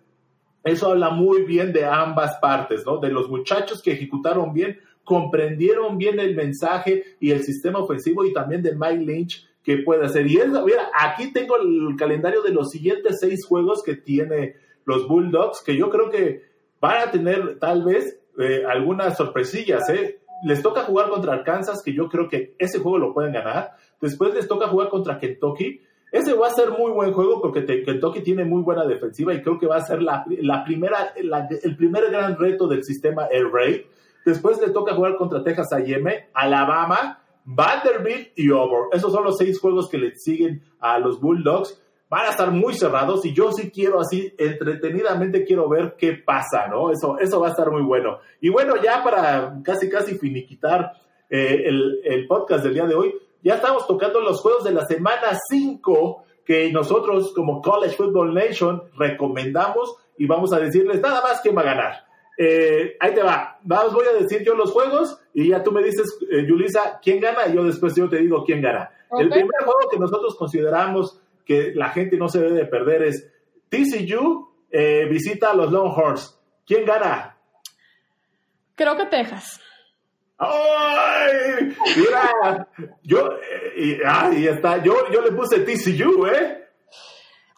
eso 0.64 0.90
habla 0.90 1.10
muy 1.10 1.42
bien 1.42 1.72
de 1.72 1.84
ambas 1.84 2.36
partes, 2.40 2.84
¿no? 2.86 2.98
De 2.98 3.10
los 3.10 3.28
muchachos 3.28 3.82
que 3.82 3.92
ejecutaron 3.92 4.52
bien, 4.52 4.78
comprendieron 5.04 5.98
bien 5.98 6.20
el 6.20 6.34
mensaje 6.34 7.16
y 7.20 7.30
el 7.30 7.42
sistema 7.42 7.80
ofensivo 7.80 8.24
y 8.24 8.32
también 8.32 8.62
de 8.62 8.74
Mike 8.74 9.04
Lynch 9.04 9.48
que 9.62 9.78
puede 9.78 10.04
hacer. 10.04 10.26
Y 10.26 10.36
él, 10.36 10.52
mira, 10.64 10.90
aquí 10.98 11.32
tengo 11.32 11.56
el 11.56 11.94
calendario 11.96 12.42
de 12.42 12.52
los 12.52 12.70
siguientes 12.70 13.18
seis 13.20 13.46
juegos 13.46 13.82
que 13.82 13.96
tiene 13.96 14.56
los 14.84 15.06
Bulldogs, 15.06 15.62
que 15.62 15.76
yo 15.76 15.90
creo 15.90 16.10
que 16.10 16.42
van 16.80 17.08
a 17.08 17.10
tener 17.10 17.58
tal 17.58 17.84
vez 17.84 18.20
eh, 18.38 18.64
algunas 18.68 19.16
sorpresillas, 19.16 19.88
¿eh? 19.90 20.20
les 20.42 20.60
toca 20.60 20.82
jugar 20.82 21.08
contra 21.08 21.34
Arkansas, 21.34 21.82
que 21.82 21.92
yo 21.92 22.08
creo 22.08 22.28
que 22.28 22.54
ese 22.58 22.80
juego 22.80 22.98
lo 22.98 23.14
pueden 23.14 23.32
ganar. 23.32 23.72
Después 24.00 24.34
les 24.34 24.48
toca 24.48 24.66
jugar 24.66 24.88
contra 24.88 25.18
Kentucky. 25.18 25.80
Ese 26.10 26.34
va 26.34 26.48
a 26.48 26.50
ser 26.50 26.70
muy 26.70 26.90
buen 26.90 27.12
juego 27.12 27.40
porque 27.40 27.64
Kentucky 27.64 28.20
tiene 28.20 28.44
muy 28.44 28.62
buena 28.62 28.84
defensiva 28.84 29.32
y 29.32 29.40
creo 29.40 29.58
que 29.58 29.66
va 29.66 29.76
a 29.76 29.84
ser 29.84 30.02
la, 30.02 30.24
primera, 30.64 31.14
el 31.14 31.76
primer 31.76 32.10
gran 32.10 32.36
reto 32.36 32.66
del 32.66 32.84
sistema 32.84 33.28
Air 33.30 33.50
Raid. 33.50 33.80
Después 34.24 34.60
les 34.60 34.72
toca 34.72 34.94
jugar 34.94 35.16
contra 35.16 35.42
Texas 35.42 35.72
A&M, 35.72 36.28
Alabama, 36.32 37.22
Vanderbilt 37.44 38.32
y 38.36 38.50
Auburn. 38.50 38.88
Esos 38.92 39.12
son 39.12 39.24
los 39.24 39.36
seis 39.36 39.58
juegos 39.58 39.88
que 39.88 39.98
le 39.98 40.14
siguen 40.14 40.62
a 40.80 40.98
los 40.98 41.20
Bulldogs 41.20 41.82
van 42.12 42.26
a 42.26 42.28
estar 42.28 42.50
muy 42.50 42.74
cerrados 42.74 43.24
y 43.24 43.32
yo 43.32 43.52
sí 43.52 43.70
quiero 43.70 43.98
así 43.98 44.34
entretenidamente 44.36 45.46
quiero 45.46 45.66
ver 45.66 45.96
qué 45.96 46.12
pasa, 46.12 46.66
¿no? 46.68 46.90
Eso, 46.90 47.18
eso 47.18 47.40
va 47.40 47.46
a 47.46 47.50
estar 47.52 47.70
muy 47.70 47.80
bueno. 47.80 48.18
Y 48.38 48.50
bueno, 48.50 48.74
ya 48.82 49.02
para 49.02 49.58
casi 49.64 49.88
casi 49.88 50.18
finiquitar 50.18 50.92
eh, 51.30 51.62
el, 51.64 52.02
el, 52.04 52.26
podcast 52.26 52.64
del 52.64 52.74
día 52.74 52.84
de 52.84 52.94
hoy, 52.94 53.14
ya 53.42 53.54
estamos 53.54 53.86
tocando 53.86 54.20
los 54.20 54.42
juegos 54.42 54.62
de 54.62 54.72
la 54.72 54.84
semana 54.84 55.38
5 55.48 56.24
que 56.44 56.70
nosotros 56.70 57.32
como 57.34 57.62
College 57.62 57.96
Football 57.96 58.34
Nation 58.34 58.82
recomendamos 58.98 59.96
y 60.18 60.26
vamos 60.26 60.52
a 60.52 60.58
decirles 60.60 61.00
nada 61.00 61.22
más 61.22 61.40
quién 61.40 61.56
va 61.56 61.62
a 61.62 61.64
ganar. 61.64 62.04
Eh, 62.36 62.96
ahí 62.98 63.14
te 63.14 63.22
va. 63.22 63.58
Vamos, 63.62 63.94
voy 63.94 64.06
a 64.06 64.20
decir 64.20 64.42
yo 64.44 64.54
los 64.54 64.72
juegos 64.72 65.18
y 65.34 65.48
ya 65.48 65.62
tú 65.62 65.72
me 65.72 65.82
dices, 65.82 66.18
eh, 66.30 66.44
Yulisa, 66.46 67.00
quién 67.02 67.20
gana 67.20 67.46
y 67.46 67.54
yo 67.54 67.64
después 67.64 67.94
yo 67.94 68.08
te 68.08 68.18
digo 68.18 68.44
quién 68.44 68.60
gana. 68.60 68.90
El 69.18 69.28
primer 69.28 69.62
juego 69.62 69.90
que 69.90 69.98
nosotros 69.98 70.34
consideramos 70.36 71.20
que 71.44 71.72
la 71.74 71.90
gente 71.90 72.16
no 72.16 72.28
se 72.28 72.40
debe 72.40 72.54
de 72.54 72.66
perder 72.66 73.02
es 73.02 73.30
TCU 73.68 74.48
eh, 74.70 75.06
visita 75.10 75.50
a 75.50 75.54
los 75.54 75.70
Longhorns. 75.70 76.38
¿Quién 76.66 76.86
gana? 76.86 77.36
Creo 78.74 78.96
que 78.96 79.06
Texas. 79.06 79.60
¡Ay! 80.38 81.76
Mira, 81.96 82.68
yo, 83.02 83.36
ahí 84.06 84.46
está, 84.46 84.82
yo, 84.82 84.94
yo 85.12 85.20
le 85.20 85.32
puse 85.32 85.60
TCU, 85.60 86.26
¿eh? 86.26 86.61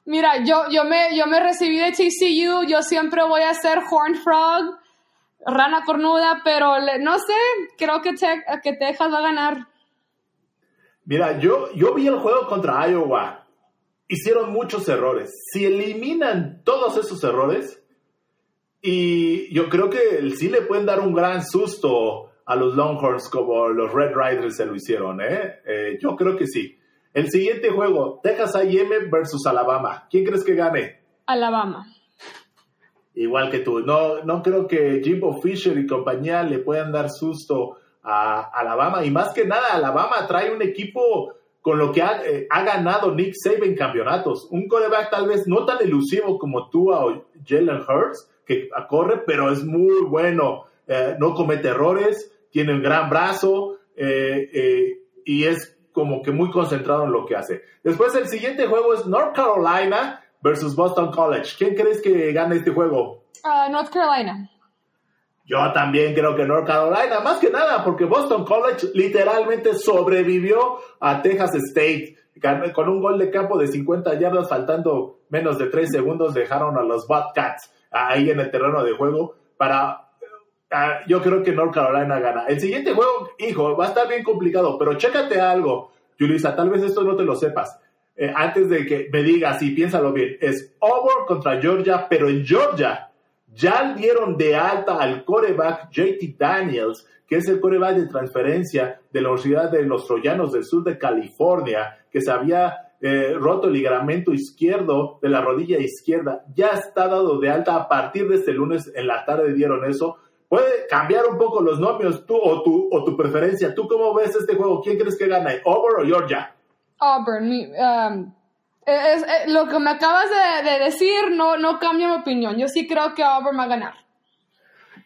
Mira, 0.07 0.45
yo, 0.45 0.69
yo, 0.71 0.85
me, 0.85 1.17
yo 1.17 1.27
me 1.27 1.41
recibí 1.41 1.79
de 1.79 1.93
TCU, 1.93 2.67
yo 2.67 2.83
siempre 2.83 3.23
voy 3.25 3.43
a 3.43 3.55
ser 3.55 3.79
Horn 3.91 4.17
Frog, 4.17 4.79
rana 5.47 5.83
cornuda, 5.85 6.43
pero 6.45 6.75
no 7.01 7.19
sé, 7.19 7.35
creo 7.79 8.03
que, 8.03 8.13
que 8.63 8.73
Texas 8.75 9.13
va 9.13 9.19
a 9.19 9.23
ganar. 9.23 9.69
Mira, 11.07 11.39
yo, 11.39 11.73
yo 11.75 11.95
vi 11.95 12.07
el 12.07 12.19
juego 12.19 12.47
contra 12.47 12.89
Iowa. 12.89 13.47
Hicieron 14.09 14.53
muchos 14.53 14.89
errores. 14.89 15.31
Si 15.53 15.65
eliminan 15.65 16.63
todos 16.65 16.97
esos 16.99 17.23
errores, 17.25 17.83
y 18.83 19.53
yo 19.55 19.71
creo 19.71 19.89
que 19.89 20.31
sí 20.37 20.49
le 20.51 20.61
pueden 20.63 20.85
dar 20.85 21.01
un 21.01 21.15
gran 21.15 21.43
susto 21.45 22.31
a 22.45 22.57
los 22.57 22.75
Longhorns 22.75 23.31
como 23.31 23.69
los 23.69 23.93
Red 23.93 24.13
Riders 24.15 24.57
se 24.57 24.67
lo 24.67 24.75
hicieron, 24.75 25.23
¿eh? 25.23 25.61
eh 25.65 25.99
yo 26.01 26.15
creo 26.17 26.37
que 26.37 26.47
sí. 26.47 26.79
El 27.15 27.31
siguiente 27.31 27.71
juego, 27.71 28.19
Texas 28.25 28.57
A&M 28.57 29.09
versus 29.09 29.47
Alabama. 29.47 30.09
¿Quién 30.11 30.25
crees 30.25 30.43
que 30.43 30.57
gane? 30.57 31.01
Alabama. 31.27 31.87
Igual 33.15 33.53
que 33.53 33.61
tú. 33.61 33.79
No, 33.81 34.25
no 34.25 34.43
creo 34.43 34.67
que 34.67 35.01
Jimbo 35.03 35.41
Fisher 35.41 35.79
y 35.79 35.87
compañía 35.87 36.43
le 36.43 36.59
puedan 36.59 36.91
dar 36.91 37.09
susto 37.09 37.77
a 38.03 38.51
Alabama. 38.53 39.05
Y 39.05 39.13
más 39.13 39.33
que 39.33 39.47
nada, 39.47 39.69
Alabama 39.75 40.27
trae 40.27 40.53
un 40.53 40.61
equipo 40.61 41.33
con 41.61 41.79
lo 41.79 41.93
que 41.93 42.03
ha, 42.03 42.21
eh, 42.27 42.49
ganado 42.51 43.15
Nick 43.15 43.35
Saban 43.37 43.77
campeonatos. 43.77 44.49
Un 44.51 44.67
coreback 44.67 45.11
tal 45.11 45.29
vez 45.29 45.45
no 45.47 45.65
tan 45.65 45.81
elusivo 45.83 46.37
como 46.37 46.69
tú 46.69 46.93
o 46.93 47.27
Jalen 47.47 47.81
Hurts, 47.89 48.29
que 48.45 48.69
corre, 48.89 49.23
pero 49.25 49.53
es 49.53 49.65
muy 49.65 50.05
bueno. 50.05 50.65
Eh, 50.89 51.15
no 51.21 51.33
comete 51.33 51.69
errores, 51.69 52.33
tiene 52.51 52.75
un 52.75 52.83
gran 52.83 53.09
brazo 53.09 53.79
eh, 53.97 54.99
y 55.25 55.45
es 55.45 55.74
como 55.95 56.21
que 56.23 56.33
muy 56.33 56.51
concentrado 56.51 57.05
en 57.05 57.13
lo 57.13 57.25
que 57.25 57.37
hace. 57.37 57.63
Después 57.83 58.15
el 58.17 58.27
siguiente 58.27 58.67
juego 58.67 58.93
es 58.93 59.07
North 59.07 59.35
Carolina 59.35 60.21
versus 60.43 60.75
Boston 60.75 61.13
College. 61.13 61.55
¿Quién 61.57 61.77
crees 61.77 62.03
que 62.03 62.33
gane 62.33 62.57
este 62.57 62.73
juego? 62.73 63.23
Uh, 63.45 63.71
North 63.71 63.91
Carolina. 63.91 64.51
Yo 65.47 65.59
también 65.73 66.15
creo 66.15 66.35
que 66.35 66.45
North 66.45 66.67
Carolina, 66.67 67.21
más 67.21 67.39
que 67.39 67.51
nada 67.51 67.85
porque 67.85 68.07
Boston 68.07 68.45
College 68.45 68.89
literalmente 68.95 69.75
sobrevivió 69.75 70.79
a 71.01 71.23
Texas 71.23 71.55
State. 71.55 72.17
Con 72.75 72.89
un 72.89 73.01
gol 73.01 73.19
de 73.19 73.31
campo 73.31 73.57
de 73.57 73.69
50 73.69 74.19
yardas, 74.19 74.49
faltando 74.49 75.21
menos 75.29 75.57
de 75.57 75.67
3 75.67 75.89
segundos, 75.89 76.35
dejaron 76.35 76.77
a 76.77 76.83
los 76.83 77.07
Bobcats 77.07 77.71
ahí 77.93 78.31
en 78.31 78.41
el 78.41 78.51
terreno 78.51 78.83
de 78.83 78.93
juego 78.93 79.37
para 79.57 80.04
Ah, 80.71 81.01
yo 81.07 81.23
creo 81.23 81.43
que 81.43 81.53
North 81.53 81.75
Carolina 81.75 82.19
gana. 82.19 82.47
El 82.47 82.61
siguiente 82.61 82.93
juego, 82.93 83.31
hijo, 83.39 83.77
va 83.77 83.87
a 83.87 83.89
estar 83.89 84.09
bien 84.09 84.23
complicado, 84.23 84.77
pero 84.79 84.95
chécate 84.95 85.41
algo, 85.41 85.93
Julissa, 86.19 86.57
tal 86.57 86.71
vez 86.71 86.83
esto 86.83 87.03
no 87.05 87.15
te 87.17 87.23
lo 87.23 87.37
sepas. 87.37 87.79
Eh, 88.17 88.33
antes 88.35 88.69
de 88.69 88.87
que 88.87 89.09
me 89.13 89.23
digas 89.23 89.61
y 89.63 89.71
piénsalo 89.71 90.13
bien, 90.13 90.37
es 90.41 90.75
Auburn 90.81 91.27
contra 91.27 91.61
Georgia, 91.61 92.07
pero 92.09 92.29
en 92.29 92.45
Georgia 92.45 93.11
ya 93.53 93.95
dieron 93.95 94.37
de 94.37 94.55
alta 94.57 94.97
al 94.97 95.25
coreback 95.25 95.91
JT 95.91 96.37
Daniels, 96.39 97.07
que 97.27 97.37
es 97.37 97.49
el 97.49 97.61
coreback 97.61 97.97
de 97.97 98.07
transferencia 98.07 99.01
de 99.11 99.21
la 99.21 99.31
Universidad 99.31 99.71
de 99.71 99.83
los 99.83 100.07
Troyanos 100.07 100.53
del 100.53 100.65
Sur 100.65 100.85
de 100.85 100.99
California, 100.99 101.99
que 102.11 102.21
se 102.21 102.31
había 102.31 102.93
eh, 103.01 103.35
roto 103.39 103.69
el 103.69 103.75
ligamento 103.75 104.33
izquierdo 104.33 105.19
de 105.21 105.29
la 105.29 105.41
rodilla 105.41 105.79
izquierda. 105.79 106.45
Ya 106.55 106.69
está 106.69 107.09
dado 107.09 107.39
de 107.39 107.51
alta 107.51 107.77
a 107.77 107.89
partir 107.89 108.29
de 108.29 108.37
este 108.37 108.53
lunes 108.53 108.91
en 108.95 109.07
la 109.07 109.25
tarde 109.25 109.53
dieron 109.55 109.85
eso 109.85 110.19
puede 110.55 110.87
cambiar 110.87 111.27
un 111.27 111.37
poco 111.37 111.61
los 111.61 111.81
nombres 111.81 112.25
tú 112.27 112.37
o 112.37 112.63
tu, 112.63 112.89
o 112.93 113.03
tu 113.03 113.17
preferencia. 113.17 113.75
¿Tú 113.75 113.89
cómo 113.89 114.15
ves 114.15 114.37
este 114.37 114.55
juego? 114.55 114.81
¿Quién 114.81 114.97
crees 114.97 115.19
que 115.19 115.27
gana? 115.27 115.51
¿Auburn 115.67 116.03
o 116.03 116.07
Georgia? 116.07 116.55
Auburn. 117.01 117.51
Um, 117.51 118.33
es, 118.87 119.23
eh, 119.25 119.49
lo 119.49 119.67
que 119.67 119.81
me 119.81 119.91
acabas 119.91 120.27
de, 120.63 120.85
decir 120.85 121.33
no, 121.33 121.57
no 121.57 121.81
cambia 121.81 122.07
mi 122.07 122.15
opinión. 122.15 122.57
Yo 122.57 122.69
sí 122.69 122.87
creo 122.87 123.15
que 123.17 123.25
Auburn 123.25 123.59
va 123.59 123.65
a 123.65 123.69
ganar. 123.69 123.95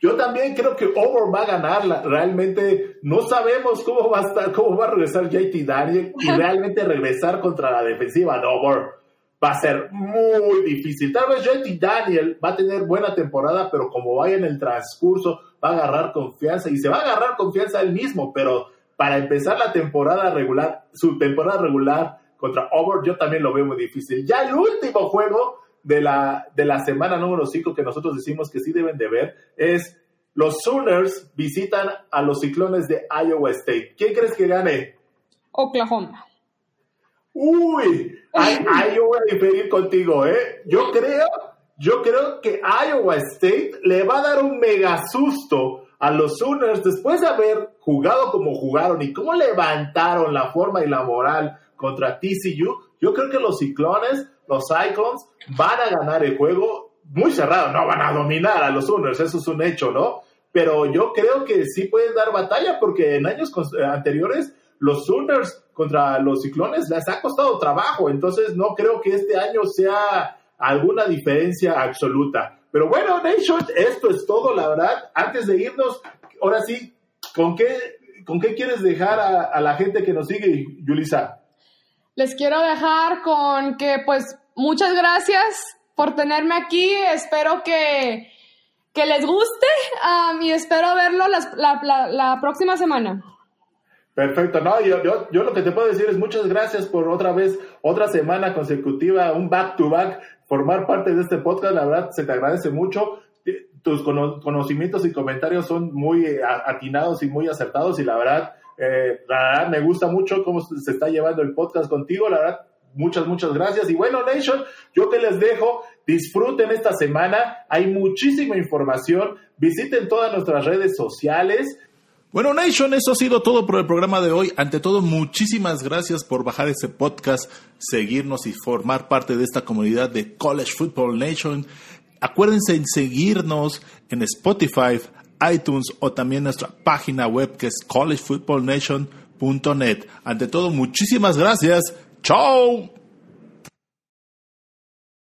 Yo 0.03 0.17
también 0.17 0.55
creo 0.55 0.77
que 0.77 0.85
Auburn 0.85 1.33
va 1.35 1.45
a 1.45 1.47
ganar. 1.47 2.05
Realmente 2.05 2.99
no 3.03 3.23
sabemos 3.23 3.83
cómo 3.85 4.11
va 4.11 4.19
a 4.19 4.29
estar, 4.29 4.53
cómo 4.53 4.77
va 4.77 4.89
a 4.89 4.91
regresar 4.91 5.31
JT 5.31 5.65
Daniel 5.65 6.13
y 6.19 6.31
realmente 6.31 6.85
regresar 6.85 7.41
contra 7.41 7.71
la 7.71 7.83
defensiva 7.85 8.39
de 8.39 8.47
Auburn 8.47 8.98
va 9.43 9.51
a 9.51 9.61
ser 9.61 9.91
muy 9.93 10.63
difícil. 10.65 11.13
Tal 11.13 11.29
vez 11.29 11.45
JT 11.45 11.79
Daniel 11.79 12.39
va 12.43 12.51
a 12.51 12.57
tener 12.57 12.85
buena 12.85 13.15
temporada, 13.15 13.71
pero 13.71 13.89
como 13.89 14.17
vaya 14.17 14.37
en 14.37 14.45
el 14.45 14.59
transcurso, 14.59 15.41
va 15.63 15.71
a 15.71 15.73
agarrar 15.75 16.13
confianza 16.13 16.71
y 16.71 16.79
se 16.79 16.89
va 16.89 16.99
a 16.99 17.03
agarrar 17.03 17.37
confianza 17.37 17.81
él 17.81 17.93
mismo, 17.93 18.33
pero 18.33 18.67
para 18.97 19.17
empezar 19.17 19.59
la 19.59 19.73
temporada 19.73 20.31
regular, 20.31 20.87
su 20.93 21.19
temporada 21.19 21.63
regular 21.63 22.19
contra 22.37 22.69
Auburn, 22.73 23.05
yo 23.05 23.17
también 23.17 23.43
lo 23.43 23.53
veo 23.53 23.65
muy 23.65 23.77
difícil. 23.77 24.27
Ya 24.27 24.43
el 24.43 24.55
último 24.55 25.09
juego 25.09 25.61
de 25.83 26.01
la, 26.01 26.49
de 26.55 26.65
la 26.65 26.85
semana 26.85 27.17
número 27.17 27.47
5 27.47 27.75
que 27.75 27.83
nosotros 27.83 28.17
decimos 28.17 28.51
que 28.51 28.61
sí 28.61 28.73
deben 28.73 28.99
de 28.99 29.09
ver 29.09 29.35
es 29.57 29.97
los 30.35 30.59
Sooners 30.63 31.33
visitan 31.35 31.89
a 32.11 32.23
los 32.23 32.41
ciclones 32.41 32.87
de 32.87 33.07
Iowa 33.11 33.51
State. 33.51 33.95
¿Quién 33.97 34.15
crees 34.15 34.35
que 34.35 34.47
gane? 34.47 34.97
Oklahoma. 35.51 36.28
Uy, 37.41 38.19
ahí, 38.33 38.59
yo 38.97 39.07
voy 39.07 39.19
a 39.19 39.33
diferir 39.33 39.69
contigo, 39.69 40.27
¿eh? 40.27 40.63
Yo 40.67 40.91
creo, 40.91 41.27
yo 41.79 42.03
creo 42.03 42.41
que 42.41 42.61
Iowa 42.61 43.15
State 43.15 43.79
le 43.85 44.03
va 44.03 44.19
a 44.19 44.23
dar 44.23 44.45
un 44.45 44.59
mega 44.59 45.01
susto 45.07 45.85
a 46.01 46.11
los 46.11 46.39
Sooners 46.39 46.83
después 46.83 47.21
de 47.21 47.29
haber 47.29 47.77
jugado 47.79 48.33
como 48.33 48.57
jugaron 48.57 49.01
y 49.03 49.13
cómo 49.13 49.35
levantaron 49.35 50.35
la 50.35 50.51
forma 50.51 50.85
y 50.85 50.89
la 50.89 51.05
moral 51.05 51.57
contra 51.77 52.19
TCU. 52.19 52.77
Yo 53.01 53.15
creo 53.15 53.31
que 53.31 53.39
los 53.39 53.59
Ciclones, 53.59 54.27
los 54.49 54.65
Cyclones, 54.67 55.25
van 55.57 55.79
a 55.81 55.97
ganar 55.97 56.25
el 56.25 56.37
juego 56.37 56.97
muy 57.05 57.31
cerrado. 57.31 57.73
No 57.73 57.87
van 57.87 58.03
a 58.03 58.13
dominar 58.13 58.65
a 58.65 58.71
los 58.71 58.87
Sooners, 58.87 59.21
eso 59.21 59.39
es 59.39 59.47
un 59.47 59.63
hecho, 59.63 59.93
¿no? 59.93 60.23
Pero 60.51 60.87
yo 60.87 61.13
creo 61.13 61.45
que 61.45 61.67
sí 61.67 61.85
pueden 61.85 62.17
dar 62.17 62.33
batalla 62.33 62.81
porque 62.81 63.15
en 63.15 63.29
años 63.29 63.53
anteriores 63.81 64.53
los 64.81 65.07
Sooners 65.07 65.65
contra 65.73 66.19
los 66.19 66.43
Ciclones 66.43 66.89
les 66.89 67.09
ha 67.09 67.21
costado 67.21 67.59
trabajo, 67.59 68.11
entonces 68.11 68.57
no 68.57 68.75
creo 68.75 69.01
que 69.01 69.15
este 69.15 69.37
año 69.37 69.63
sea 69.65 70.37
alguna 70.59 71.05
diferencia 71.05 71.81
absoluta. 71.81 72.59
Pero 72.71 72.89
bueno, 72.89 73.23
Nation, 73.23 73.65
esto 73.77 74.11
es 74.11 74.27
todo, 74.27 74.55
la 74.55 74.69
verdad. 74.69 75.11
Antes 75.15 75.47
de 75.47 75.57
irnos, 75.57 76.01
ahora 76.43 76.61
sí, 76.63 76.95
¿con 77.35 77.57
qué, 77.57 77.77
con 78.27 78.41
qué 78.41 78.55
quieres 78.55 78.83
dejar 78.83 79.19
a, 79.21 79.61
la 79.61 79.75
gente 79.77 80.03
que 80.03 80.13
nos 80.13 80.27
sigue, 80.27 80.67
Yulisa? 80.85 81.41
Les 82.15 82.35
quiero 82.35 82.61
dejar 82.61 83.23
con 83.23 83.77
que, 83.77 84.03
pues, 84.05 84.37
muchas 84.55 84.93
gracias 84.95 85.63
por 85.95 86.15
tenerme 86.15 86.57
aquí. 86.57 86.93
Espero 86.93 87.63
que, 87.65 88.31
que 88.93 89.07
les 89.07 89.25
guste 89.25 89.67
um, 90.03 90.43
y 90.43 90.51
espero 90.51 90.95
verlo 90.95 91.25
la 91.57 92.39
próxima 92.41 92.77
semana. 92.77 93.23
Perfecto, 94.19 94.61
no, 94.61 94.81
yo, 94.81 95.01
yo, 95.31 95.45
lo 95.45 95.53
que 95.53 95.63
te 95.63 95.71
puedo 95.71 95.87
decir 95.87 96.07
es 96.09 96.19
muchas 96.19 96.49
gracias 96.49 96.87
por 96.87 97.09
otra 97.09 97.31
vez, 97.31 97.57
otra 97.83 98.09
semana 98.09 98.53
consecutiva, 98.53 99.33
un 99.33 99.49
back 99.49 99.77
to 99.77 99.89
back, 99.89 100.21
formar 100.47 100.89
parte 100.89 101.15
de 101.15 101.23
este 101.23 101.39
podcast, 101.39 101.73
la 101.73 101.87
verdad 101.87 102.11
se 102.11 102.25
te 102.25 102.33
agradece 102.33 102.71
mucho, 102.71 103.21
tus 103.83 104.03
conocimientos 104.03 105.07
y 105.07 105.13
comentarios 105.13 105.67
son 105.67 105.95
muy 105.95 106.27
eh, 106.27 106.41
atinados 106.43 107.23
y 107.23 107.29
muy 107.29 107.47
acertados 107.47 108.01
y 108.01 108.05
la 108.05 108.17
verdad, 108.17 108.55
eh, 108.77 109.21
la 109.29 109.37
verdad 109.37 109.69
me 109.69 109.81
gusta 109.83 110.09
mucho 110.09 110.43
cómo 110.43 110.63
se 110.63 110.91
está 110.91 111.09
llevando 111.09 111.43
el 111.43 111.55
podcast 111.55 111.89
contigo, 111.89 112.29
la 112.29 112.41
verdad, 112.41 112.61
muchas, 112.95 113.25
muchas 113.25 113.53
gracias. 113.53 113.89
Y 113.89 113.95
bueno, 113.95 114.25
Nation, 114.25 114.65
yo 114.95 115.09
que 115.11 115.21
les 115.21 115.39
dejo, 115.39 115.85
disfruten 116.05 116.73
esta 116.73 116.93
semana, 116.93 117.59
hay 117.69 117.87
muchísima 117.87 118.57
información, 118.57 119.37
visiten 119.59 120.09
todas 120.09 120.33
nuestras 120.33 120.65
redes 120.65 120.97
sociales, 120.97 121.79
bueno, 122.31 122.53
Nation, 122.53 122.93
eso 122.93 123.13
ha 123.13 123.15
sido 123.15 123.41
todo 123.41 123.65
por 123.65 123.79
el 123.79 123.87
programa 123.87 124.21
de 124.21 124.33
hoy. 124.33 124.53
Ante 124.57 124.81
todo, 124.81 125.01
muchísimas 125.01 125.83
gracias 125.83 126.25
por 126.25 126.45
bajar 126.45 126.69
ese 126.69 126.89
podcast, 126.89 127.51
seguirnos 127.79 128.47
y 128.47 128.53
formar 128.53 129.09
parte 129.09 129.35
de 129.37 129.45
esta 129.45 129.65
comunidad 129.65 130.11
de 130.11 130.37
College 130.37 130.73
Football 130.77 131.19
Nation. 131.19 131.67
Acuérdense 132.21 132.75
en 132.75 132.87
seguirnos 132.87 133.81
en 134.11 134.21
Spotify, 134.23 135.01
iTunes 135.53 135.87
o 136.01 136.13
también 136.13 136.45
nuestra 136.45 136.69
página 136.69 137.27
web 137.27 137.57
que 137.57 137.69
es 137.69 137.81
collegefootballnation.net. 137.87 140.05
Ante 140.25 140.49
todo, 140.49 140.71
muchísimas 140.71 141.39
gracias. 141.39 141.95
¡Chao! 142.23 142.98